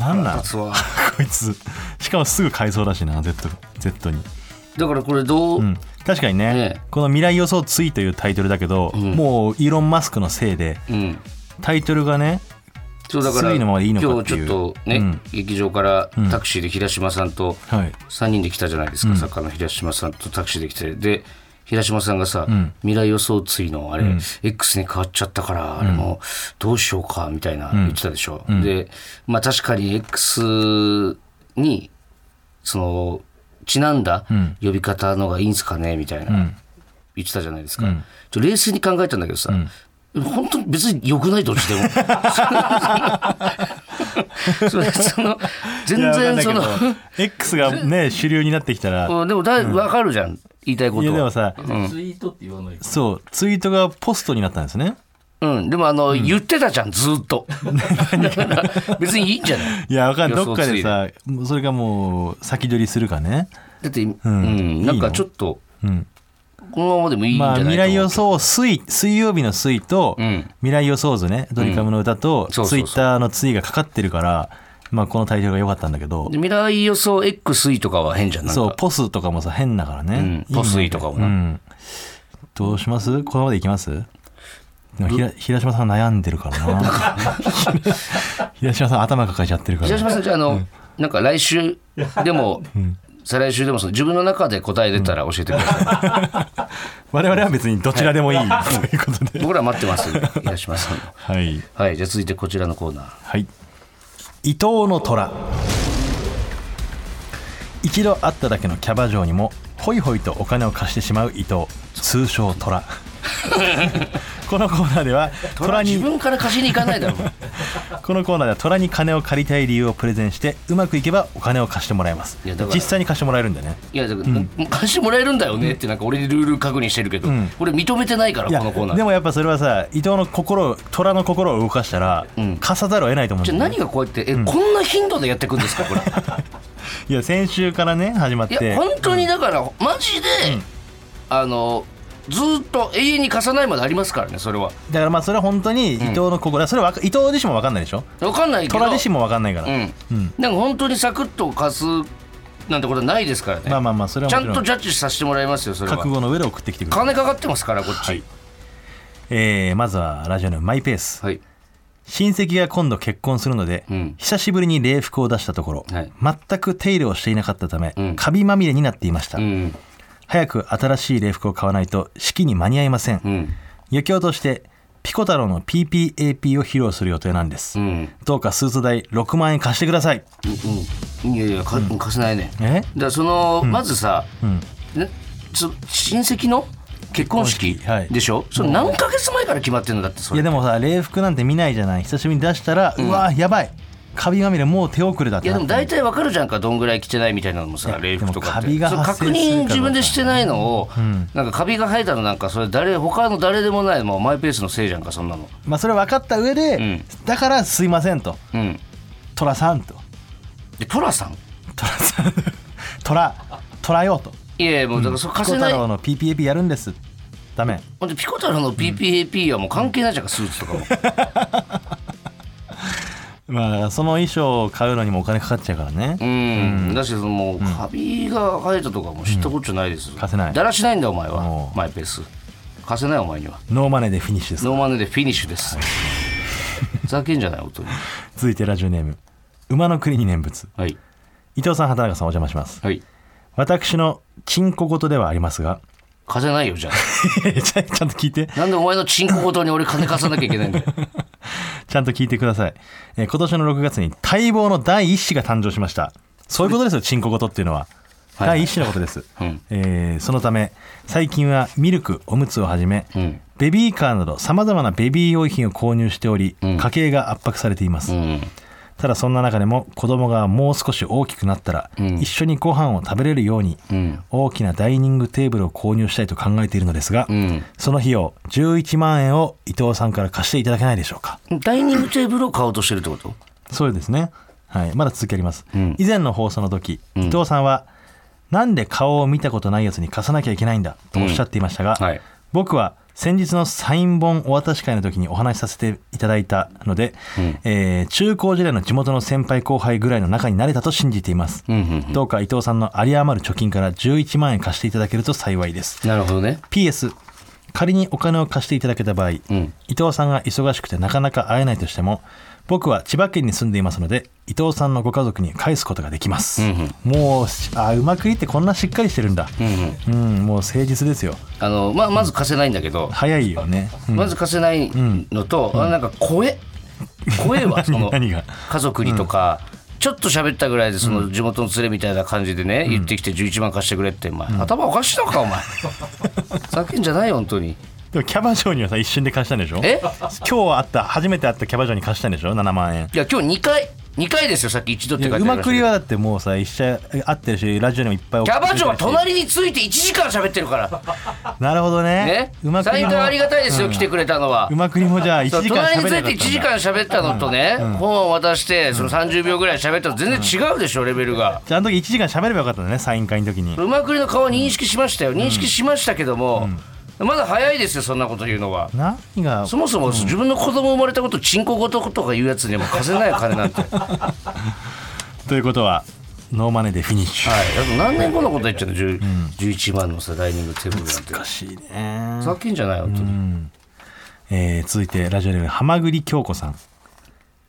[0.00, 0.36] なんなん？
[0.36, 0.72] ムカつ こ
[1.22, 1.56] いつ。
[2.00, 4.20] しかもすぐ買いそうだしな Z, Z に。
[4.76, 5.78] だからこれどう、うん。
[6.04, 6.52] 確かにね。
[6.52, 6.80] ね。
[6.90, 9.12] この「未来予想つい」というタイトルだけど、ん。
[9.14, 11.18] もうイーロン・マスクのせいでうん。
[11.62, 12.40] タイトルがね
[13.14, 15.20] そうだから今日ちょっとね、うん。
[15.32, 17.92] 劇場からタクシーで平島さんとはい。
[18.08, 20.94] 3人で来たじゃないですか、作家の平島さんとタクシーで来て。
[20.94, 21.24] で
[21.64, 22.46] 平島さんがさ、
[22.82, 24.04] 未来予想ついのあれ、
[24.42, 26.20] X に変わっちゃったから、あれも
[26.58, 28.90] どうしようかみたいな言ってたでしょ、で
[29.26, 31.16] まあ確かに X
[31.56, 31.90] に
[32.62, 33.20] その
[33.64, 34.26] ちなんだ
[34.60, 36.52] 呼び方のがいいんすかねみたいな、
[37.16, 37.86] 言ってたじゃないですか、
[38.30, 39.50] ちょ冷静に考えたんだけどさ、
[40.14, 41.88] 本当に別に良くないどっちでも。
[44.70, 45.38] それその
[45.86, 46.62] 全然その
[47.18, 49.08] X がね主流になってきたら。
[49.08, 50.98] うんでもだい分かるじゃん、言いたいこと。
[51.00, 51.62] はいやでもさツ
[52.00, 54.96] イートって言わないそうツイートがポストになったんですね。
[55.40, 57.46] うん、でもあの、言ってたじゃんずっと。
[58.98, 59.86] 別にいいんじゃない？
[59.90, 60.44] いやわかんない。
[60.44, 61.08] どっかでさ
[61.44, 63.48] それがもう先取りするかね。
[63.82, 64.58] だって、うん。
[64.58, 66.06] いいのなんかちょっとうん
[66.74, 70.50] このままでもいいんじゃまあ、ないか未来予想水水曜日の水と、うん。
[70.60, 74.50] 未来予想図ねドリカムの歌と、ツイッターのツイがかかってるから、
[74.90, 76.28] まあ、このタイトルが良かったんだけど。
[76.30, 78.60] で未来予想 X 位とかは変じゃんなんか。
[78.60, 80.54] そうポスとかもさ変だからね、うん。
[80.54, 81.26] ポスイとかもな。
[81.26, 81.60] うん、
[82.54, 83.22] どうします？
[83.22, 84.02] このままでいきます？
[85.36, 87.16] 平島さん悩んでるからな。
[88.54, 89.88] 平島さん頭抱えちゃってるから。
[89.88, 90.60] 平島さんじゃああの、
[90.96, 91.76] なんか来週
[92.22, 92.62] でも、
[93.24, 96.76] 再来週でもその自分の中で答え出たら教えてください、
[97.10, 98.38] 我々は別にどちらでもいい。
[98.44, 98.44] と
[98.94, 99.40] いうことで。
[99.40, 100.10] 僕ら待ってます。
[100.40, 101.62] 平島さんのはい。
[101.74, 101.96] はい。
[101.96, 103.04] じゃあ続いてこちらのコーナー。
[103.22, 103.46] はい。
[104.42, 105.30] 伊藤の虎。
[107.82, 111.66] 一度会っただけのキャバ嬢にもホイホイとお金を貸してしまう伊藤。
[111.94, 112.82] 通称虎。
[114.50, 117.16] このコーナーでは虎に自分から貸しに行かないだろ
[118.02, 122.38] このコーナーでは虎に金を借りたい理由をプレゼンしてうまくいけばお金を貸してもらえます。
[122.44, 123.76] いやだから実際に貸してもらえるんだよね。
[123.92, 124.22] いやだか
[124.58, 127.28] ら、貸してもらえるんだよねってなんか俺にルール確認してるけど、
[127.58, 128.96] 俺認めてないからいやこのコーナー。
[128.96, 132.56] でもやっぱそれはさ伊藤の心を虎の心を動かしたら、ん。
[132.58, 136.00] 貸さざるを得ないと思うんじゃあだよね何がこうやってえ、こんな頻度でやっていくんですかこれ。
[137.08, 140.28] いや先週からね始まっいやて本当にだからマジで、
[141.28, 141.84] あの
[142.28, 144.70] ずーっと永遠に貸さないまでありますからねそれは。
[144.90, 148.04] だからまあそれは本当に伊藤の心、それは伊藤自身も分かんないでしょ？
[148.20, 148.78] 分かんないけど。
[148.78, 150.34] 虎自身も分かんないから、うん、うん。
[150.38, 151.84] なんか本当にサクッと貸す
[152.68, 155.98] なんてことはないですからね、まあまあまあそれはちゃんとジャッジさせてもらいますよそれは。
[155.98, 158.08] 覚悟の上で送ってきてくれる、金かかってますからこっち。
[158.08, 158.22] はい。
[159.30, 161.22] えーまずはラジオのマイペース。
[161.24, 161.40] はい。
[162.06, 164.14] 親戚が今度結婚するので、うん。
[164.18, 166.12] 久しぶりに礼服を出したところ、はい。
[166.22, 168.16] 全く手入れをしていなかったため、うん。
[168.16, 169.74] カビまみれになっていました、うん
[170.26, 173.54] 早く新しい礼服を買わないと式に間に合いません、うん。
[173.90, 174.64] 余興として
[175.02, 178.08] ピコ太郎の PPAP を披露する予定なんです、うん。
[178.24, 180.24] どうかスーツ代6万円貸してください。
[181.24, 182.50] うんいやいやか貸せないね。
[182.60, 182.82] え？
[182.96, 184.60] らその、まずさ、ん。
[184.98, 185.08] ね、
[185.54, 186.66] そ親戚の
[187.14, 188.08] 結婚式結婚式はい。
[188.08, 190.36] でしょ、それ何ヶ月前から決まってるんだってそれ。
[190.36, 192.02] いやでもさ礼服なんて見ないじゃない。
[192.02, 193.70] 久しぶりに出したら、うわやばい
[194.14, 198.70] カビまみれもう手遅れだっていやでも大体わかるじゃんかどんぐらい着てないみたいなのもさ礼服とかっ確
[199.26, 200.88] 認自分でしてないのを、
[201.34, 205.48] なんかカビが生えたのなんかそれ誰他の誰でもないもうマイペースのせいじゃんかそんなの。
[205.66, 207.04] まあそれ分かった上で、ん。
[207.24, 208.36] だからすいませんと。
[208.54, 208.80] うん。
[209.34, 209.94] 寅さんと。
[210.78, 211.36] でトラさん？
[211.76, 212.32] 寅さん。
[213.02, 213.34] 寅
[213.82, 214.32] 寅よと。
[214.58, 216.94] いやいやもうだからそれピコ貸せない、太郎の PPAP やるんです。
[217.56, 217.80] ダメ。
[218.00, 220.80] ほんでピコ太郎の PPAP はもう関係ないじゃんかスーツとかも
[223.46, 230.54] まあその衣装を買うのにもお金かかっちゃうからね、うん、だしそのもうカビが生えたとかもう知ったことないです、貸せない。
[230.54, 231.76] だらしないんだお前おはう。
[231.76, 232.22] マイペース。
[232.86, 233.58] 貸せないお前には。
[233.70, 234.64] ノーマネーでフィニッシュです。
[234.64, 235.76] ノーマネーでフィニッシュです、
[237.02, 237.88] ふざけんじゃない本当に。
[238.36, 239.18] 続いてラジオネーム。
[239.68, 240.66] 馬の国に念仏。
[240.76, 240.96] はい。
[241.56, 242.80] 伊藤さん畑中さんお邪魔します。
[242.82, 243.02] はい。
[243.56, 245.80] 私のチンコ事ではありますが。
[246.26, 247.62] 貸せないよじゃあ。
[247.62, 248.46] ち ゃちゃんと聞いて。
[248.56, 250.84] なんでお前のチンコごとに俺金貸さなきゃいけないんだよ。
[251.88, 252.74] ちゃんと聞いてください、
[253.16, 256.12] えー今年の6月に待望の第一子が誕生しました。
[256.48, 257.86] そういうことですよチンコ事っていうのは。
[258.36, 258.48] はい。
[258.48, 259.60] 第一子のことです、うん。
[259.70, 260.72] えーそのため
[261.06, 263.40] 最近はミルクおむつをはじめ、うん。
[263.58, 266.76] ベビーカーなどさまざまなベビー用品を購入しており、ん。
[266.76, 268.42] 家計が圧迫されています、うん。
[268.96, 272.18] ただそんな中でも子供がもう少し大きくなったら、ん。
[272.20, 274.24] 一緒にご飯を食べれるように、うん。
[274.30, 277.64] 大きなダイニングテーブルを購入したいと考えているのですが、うん。
[277.76, 281.40] その費用11万円を伊藤さんから貸していただけないでしょうか。
[281.60, 283.34] ダイニングテーブルを買おうとしてるってこと？
[283.70, 284.30] そうですね。
[284.68, 284.92] はい。
[284.94, 285.96] まだ続きあります、うん。
[285.98, 287.86] 以前の放送の時、伊藤さんは
[288.50, 292.20] なんで顔を見たことないやつに貸さなきゃいけないんだとおっしゃっていましたが、はい。
[292.52, 297.58] 僕は先日のサイン本お渡し会の時にお話しさせていただいたので、ん。
[297.64, 306.06] えー中高時代の地元の先輩後輩ぐらいの仲になれたと信じています、うんうんどうか伊藤さんの有り余る貯金から11万円貸していただけると幸いです。
[306.06, 306.58] なるほどね。
[306.70, 307.12] PS
[307.72, 309.34] 仮にお金を貸していただけた場合、ん。
[309.88, 312.20] 伊藤さんが忙しくてなかなか会えないとしても
[312.66, 317.46] 僕は千葉県に住んでいますので伊藤さんのご家族に返すことができます、うんもう
[317.76, 319.48] あうまくいってこんなしっかりしてるんだ。
[319.60, 320.36] うんうん。
[320.36, 321.34] うん、もう誠実ですよ。
[321.60, 324.16] あの、まあ、まず貸せないんだけど、早いよね、うん。
[324.16, 326.58] まず貸せないのと、あなんか声。
[327.46, 328.44] 声は その何が？
[328.70, 329.60] 家族にとか、
[329.98, 334.48] ちょっと喋ったぐらいでその地元の連れみたいな感じでね、言ってきて11万貸してくれって、お前。
[334.58, 335.60] 頭おかしいのかお前。
[336.60, 337.76] ふざけんじゃないよ本当に
[338.14, 339.80] でもキャバ嬢にはさ一瞬で貸したんでしょ？
[339.82, 340.00] え？
[340.48, 343.10] 今日会った初めて会ったキャバ嬢に貸したんでしょ？7万円。
[343.12, 345.72] いや今日2回2回ですよさっき一度って書いてありましたけど。
[345.72, 351.56] うまくりはだってもうさ一社合ってるしラジオにもいっぱいキャバ嬢は隣について1時間喋ってるから。
[351.58, 352.24] なるほどね。
[352.24, 352.52] ね？
[352.62, 354.68] うまくりも最近ありがたいですよ、来てくれたのは。
[354.70, 356.78] うまくりもじゃあ1そう時間隣について1喋れなかったんだ。
[356.78, 361.62] 時間喋ったのとね、本を渡してその30秒ぐらい喋ったの全然違うでしょレベルが。
[361.66, 363.74] じゃああの時1時間喋ればよかったんだねサイン会の時に。
[363.76, 365.32] うまくりの顔認識しましたよ。
[365.32, 366.68] 認識しましたけども、
[367.18, 368.90] まだ早いですよそんなこと言うのは。
[368.94, 369.66] 何が？
[369.66, 373.80] そもそも自分の子供生まれたことチンコごととか言うやつにはもう貸せないよ金なんて。
[373.96, 374.34] は
[375.46, 376.02] いということは
[376.52, 377.52] ノーマネーでフィニッシュ。
[377.52, 379.20] あと何年後のこと言っちゃうの、10
[379.58, 381.32] 11万のさダイニングテーブルなんて。
[381.32, 382.36] 難しいね。
[382.40, 383.66] ふざけんじゃないよ本当に、
[384.50, 386.76] えー続いてラジオネーム浜栗京子さん。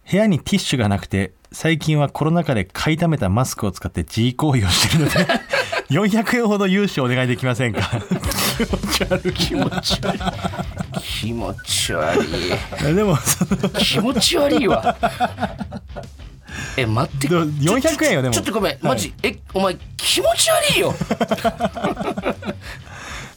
[0.10, 5.26] 部屋にティッシュがなくて最近はコロナ禍で買いためたマスクを使って自慰行為をしているので
[5.89, 7.82] 400円ほど融資お願いできませんか？
[9.34, 10.22] 気持ち悪い。
[11.01, 12.95] 気持ち悪い。
[12.95, 14.95] でもその気持ち悪いわ。
[16.78, 17.28] え待って。
[17.28, 18.34] でも400円よでも。
[18.34, 20.93] ちょっとごめんマジ、えお前気持ち悪いよ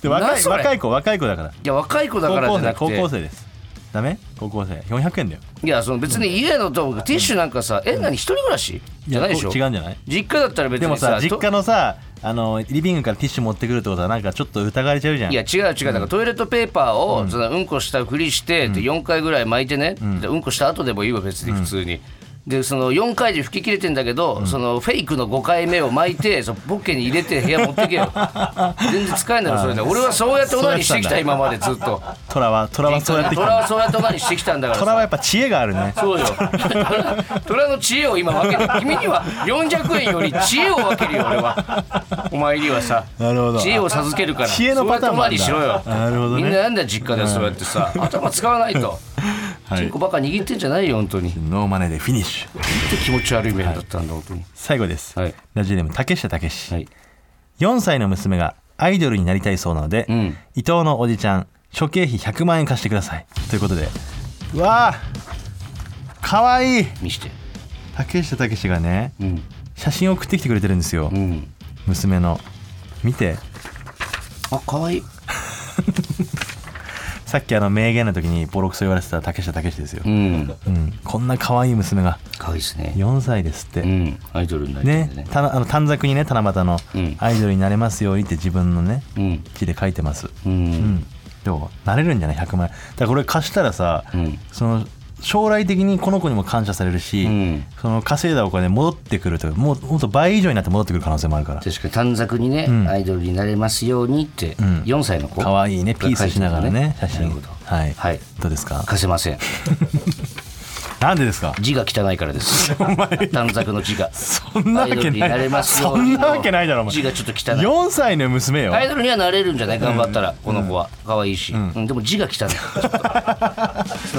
[0.03, 3.47] で若ない若い子若い子だからいや若い子だからじゃなくて高校生です
[3.93, 15.33] ダメ高校生400円だよいやその別に家のとティッシュなんかさえ何一人暮らしじゃないでしょ違うんじゃない実家だったら別でもさ実家のさあのリビングからティッシュ持ってくるってことはなんかちょっと疑われちゃうじゃん。
[15.33, 15.85] いや違う違う。
[15.87, 19.95] だからトイレットペーパーをそのうんこしたふりしてで4回ぐらい巻いてね。
[20.21, 22.01] でうんこした後でもいいわ別に普通に。
[22.49, 28.11] でその4回で吹き切れてんだけど、そのフェイクの5回目を巻いてそのポッケに入れて部屋持ってけよ。
[28.91, 29.83] 全然使えないのそれで。
[29.83, 32.03] 俺はそうやってオナニーしてきた今までずっと。
[32.31, 33.45] トラはトラはそうやってきた。
[33.45, 34.85] トラはそうやってオナニーしてきたんだからさ。
[34.85, 35.93] トラはやっぱ知恵があるね。
[35.95, 36.27] そうよ。
[37.47, 41.85] トラの知恵を今分けて君には400円より知恵を分けるよ俺は。
[42.33, 43.05] お前にはさ。
[43.19, 43.61] なるほど。
[43.61, 44.49] 知恵を授けるから。
[44.49, 46.43] 知恵のパターンもあるんなるほどね。
[46.45, 47.93] みんななんだよ実家でそうやってさ。
[47.95, 48.99] 頭使わないと
[49.69, 49.79] はい。
[49.81, 51.33] チンコばっか握ってんじゃないよ本当に。
[51.51, 52.55] ノーマネーでフィニッシュ。
[52.57, 54.45] なんて気持ち悪い面だったんだ本当に。
[54.55, 55.35] 最後です、はい。
[55.55, 56.89] ラジオネーム竹下武史、はい。
[57.61, 60.37] 4歳の娘がアイドルになりたいそうなので、ん。
[60.55, 63.27] 伊藤のおじちゃん諸経費100万円貸してください。
[63.51, 63.89] ということで。
[64.55, 66.87] うわーかわいい。
[67.03, 67.31] 見して。
[67.97, 69.43] 竹下武史がねうん。
[69.77, 71.47] 写真送ってきてくれてるんですよ、うん。
[71.87, 72.41] 娘の。
[73.05, 73.37] 見て。
[74.51, 75.03] あ可愛い
[77.29, 80.03] さっきあの名言の時にボロクソ言われてた竹下武史ですよ。
[80.03, 80.57] う、ん。
[80.67, 80.99] うん。
[81.05, 82.95] こんな可愛い娘が可愛いですね。
[82.97, 84.19] 4歳ですって、うん。
[84.33, 85.23] アイドルになりたいんでね。
[85.25, 85.29] ね。
[85.31, 87.17] たあの短冊にね七夕のうん。
[87.19, 89.45] アイドルになれますようにって自分のねうん。
[89.57, 90.29] 字で書いてます。
[90.29, 90.95] ううん。
[90.95, 91.07] ん
[91.45, 92.73] どうなれるんじゃない？100万円。
[92.73, 94.39] だからこれ貸したらさ、うん。
[94.51, 94.87] その
[95.21, 97.65] 将来的にこの子にも感謝されるし、うん。
[97.81, 101.61] その稼いだお金戻ってくるというかもうもっと倍以上になって戻ってくる可能性もあるから。
[101.61, 102.89] 確かに短冊にね、ん。
[102.89, 104.83] アイドルになれますようにって、ん。
[104.85, 105.41] 4歳の子。
[105.41, 107.31] 可愛いねピースしながらね写真。
[107.65, 108.21] はい、はい。
[108.41, 108.83] どうですか？
[108.87, 109.39] 貸せません
[111.01, 111.55] なんでですか？
[111.61, 112.75] 字が汚いからです。
[113.31, 114.11] 短冊の字が。
[114.13, 116.93] そんなわけなないそんなわけないだろお前。
[116.95, 117.61] 字がちょっと汚い。
[117.61, 118.75] 4歳の娘よ。
[118.75, 119.79] アイドルにはなれるんじゃない？
[119.79, 120.89] 頑張ったら、この子は。
[121.07, 121.87] 可愛いし、うん。
[121.87, 122.49] でも字が汚い。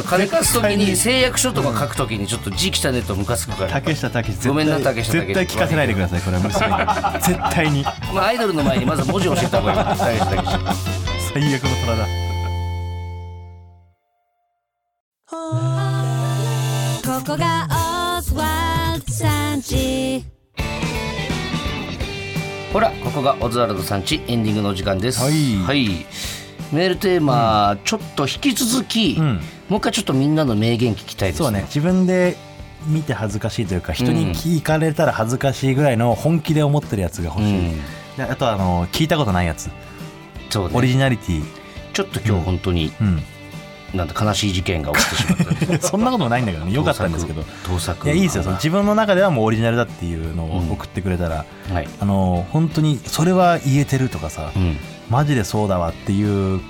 [0.08, 3.72] 金貸す時に 誓約書とか書く時にちょっと字汚いとムカつくから。
[3.72, 6.44] 竹下武史ごめんな竹下武史絶対聞かせないでくださいこれは。
[6.44, 7.22] 娘に。
[7.22, 10.54] 絶対にまあ、アイドルの前にまず文字を教えた方がいい竹下だけし
[11.34, 12.06] 最悪の虎だ
[17.20, 17.68] ここが
[18.18, 20.24] オズワルドさんち。
[22.72, 24.22] ほらここがオズワルドさんち。
[24.28, 25.20] エンディングのお時間です。
[25.22, 26.06] はい。
[26.72, 29.42] メールテーマ、ちょっと引き続き、ん。
[29.68, 31.64] もう一回ちょっとみんなの名言聞きたいですそうね。
[31.64, 32.38] 自分で
[32.88, 37.78] 見て恥ずかしいというか人に聞かれたら恥ずかしいぐらいの本気で思ってるやつが欲しい、うん。
[38.16, 39.70] であとはあの聞いたことないやつ。
[40.50, 40.72] そうね。
[40.74, 41.44] オリジナリティ。
[41.92, 43.22] ちょっと今日本当に、うん
[43.94, 46.72] なんだ悲しい事件が起きてしまった そんなこともないんだけどね。
[46.72, 47.44] よかったんですけど。
[47.66, 48.08] 盗作。
[48.08, 48.44] いやいいですよ。
[48.44, 54.78] その自分の中ではもうオリジナルだっていうのを送ってくれたら、はい、あの本当にそれは言えてるとかさ、うん、
[55.10, 56.62] マジでそうだわっていう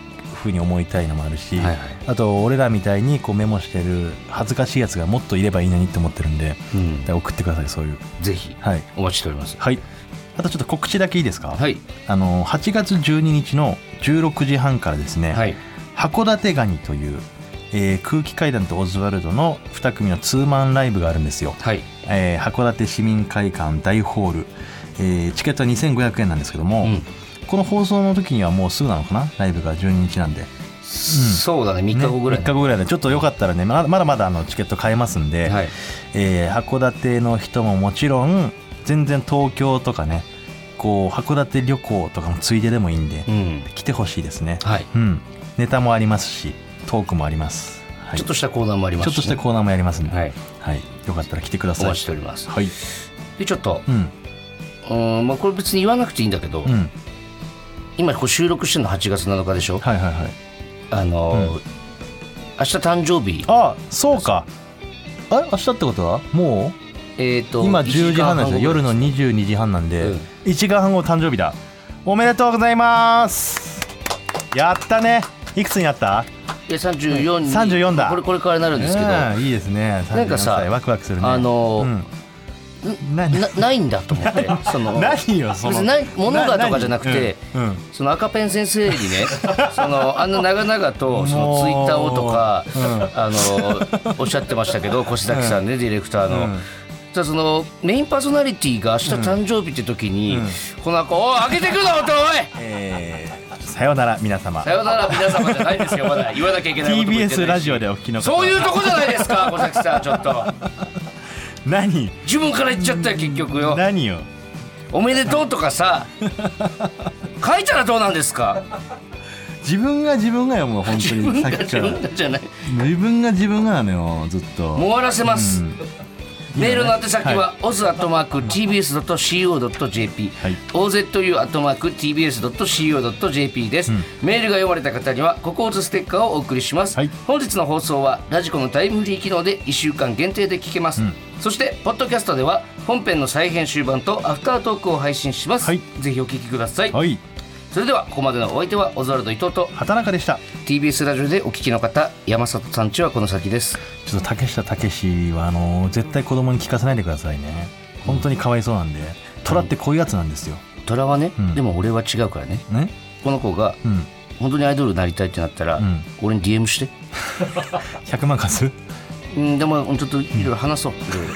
[0.44, 1.78] ふうに思いたいのもあるし、はいはい。
[2.08, 7.06] あと俺らみたいにこうメモしてる恥ずかしいやつがもっといればいいのにって思ってるんで、うん。
[7.06, 7.98] で送ってくださいそういう。
[8.22, 8.82] ぜひはい。
[8.96, 9.58] お待ちしております。
[9.60, 9.80] はい。
[10.38, 11.78] あとちょっと告知だけいいですか、はい。
[12.08, 15.56] あの8月12日の16時半からですね、はい
[16.00, 17.20] 函館ガニという、
[17.74, 21.82] えー空気階段とオズワルドの2組のツーマンライブがあるんですよ、はい。
[22.08, 24.46] えー函館市民会館大ホール、
[24.98, 27.02] えーチケットは2500円なんですけども、うん。
[27.48, 29.30] この放送の時にはもうすぐなのかな？
[29.38, 30.46] ライブが12日なんで、
[30.84, 31.82] そうだね。
[31.82, 35.68] 3日後ぐらい、ね、3日後ぐらいでちょっとよかったらねまだまだまだあのチケット買えますんで、はい。
[36.14, 38.54] えー函館の人ももちろん
[38.86, 40.24] 全然東京とかね
[40.78, 43.64] こう函館旅行とかもついででもいいんで、うん。
[43.76, 44.86] 来てほしいですね、はい。
[44.96, 45.22] うん、
[45.60, 46.54] ネタもありますし
[46.88, 48.18] トークもあります、はい。
[48.18, 50.34] ちょっとしたコーナーもありますしね、ちょっとしたコーナーもやりますんで、はい。
[50.60, 50.82] はい。
[51.08, 51.86] よかったら来てください。
[51.86, 52.50] お待ちしております。
[52.50, 52.68] はい。
[53.38, 54.10] でちょっとうん。
[54.90, 56.90] うんまあこれ別に言わなくていいんだけど、うん。
[57.98, 59.80] 今こう収録してるの8月7日でしょ？
[59.80, 60.16] はいはいはい。
[60.92, 61.62] あのー
[62.60, 63.46] 明日誕生日。
[63.48, 64.46] あそうか。
[65.30, 66.20] あ明日ってことは？
[66.34, 66.72] も
[67.18, 68.60] えっ、とう今10時半なんですよ。
[68.62, 70.20] 夜の2 22時半なんで、うん。
[70.46, 71.54] 1時間半後誕生日だ。
[72.06, 73.80] おめでとうございます。
[74.56, 75.22] やったね
[75.60, 76.26] いくつになった？
[76.70, 77.52] いや34に。
[77.52, 78.10] 34だ。
[78.10, 80.04] これこれからなるんですけど、うんいいですね。
[80.12, 81.28] なんかさ34歳ワクワクするね。
[81.28, 82.04] あのーうん。
[83.14, 84.48] 何なないんだと思って。
[84.72, 85.72] その何よその。
[85.72, 87.62] 別にないものがとかじゃなくてうん。
[87.64, 87.78] うん。
[87.92, 88.98] その赤ペン先生にね
[89.76, 92.84] そのあんな長々とそのツイッターをとか、うん。
[93.16, 96.38] あのおっしゃってましたけど越崎さんね、ディレクターの。
[96.38, 96.60] うん。
[97.14, 100.40] じゃあそのメインパーソナリティが明日誕生日って時に、
[100.84, 102.48] この子おい開けてくぞおい。
[102.60, 103.49] えー
[103.80, 104.62] さようなら皆様。
[104.62, 108.26] さよなら皆様じゃないですよまだ言わなきゃいけない TBS しラジオでお聞きの方。
[108.26, 110.54] そういうとこじゃないですか小崎さんちょっと。
[111.66, 112.12] 何？
[112.24, 113.78] 自分から言っちゃったよ結局よ。
[113.78, 114.18] 何よ？
[114.92, 118.64] おめでとうとかさ書いたらどうなんですか？
[119.62, 122.42] 自分が自分がよもう本当自分にが自分がじゃない。
[122.84, 124.74] 自分が自分がなのよずっと。
[124.76, 125.74] 終わらせます、うん
[126.60, 130.58] メールの宛先は、は oz.tbs.co.jp、はい。
[130.74, 133.92] ozu.tbs.co.jp です、
[134.22, 137.10] メールが読まれた方にはココーズステッカーをお送りします、はい。
[137.28, 141.02] 本日の放送はラジコのタイムフリー機能で1週間限定で聞けます、
[141.40, 145.82] そしてポッドキャストでは本編の再編集版とアフタートークを配信します、はい。
[146.00, 146.92] ぜひお聞きください
[147.72, 150.40] それではここまでのお相手はオズワルド伊藤と畑中でした。
[150.66, 153.78] TBS ラジオでお聞きの方山里さんちはこの先です。
[154.08, 157.68] ちょっと竹下武史はあの絶対子供に聞かせないでくださいね。
[158.08, 159.00] 本当にかわいそうなんで
[159.44, 160.58] 虎ってこういうやつなんですよ。
[160.88, 161.56] 虎はね、うん。
[161.56, 162.60] でも俺は違うからね。
[162.72, 162.90] ね？
[163.24, 164.04] この子がうん。
[164.40, 166.02] 本当にアイドルになりたいってなったら、うん。
[166.24, 166.90] 俺に DM して。
[168.08, 168.72] 100万貸す？
[169.38, 170.94] うんでもちょっといろいろ話そう。
[170.94, 171.34] いろいろ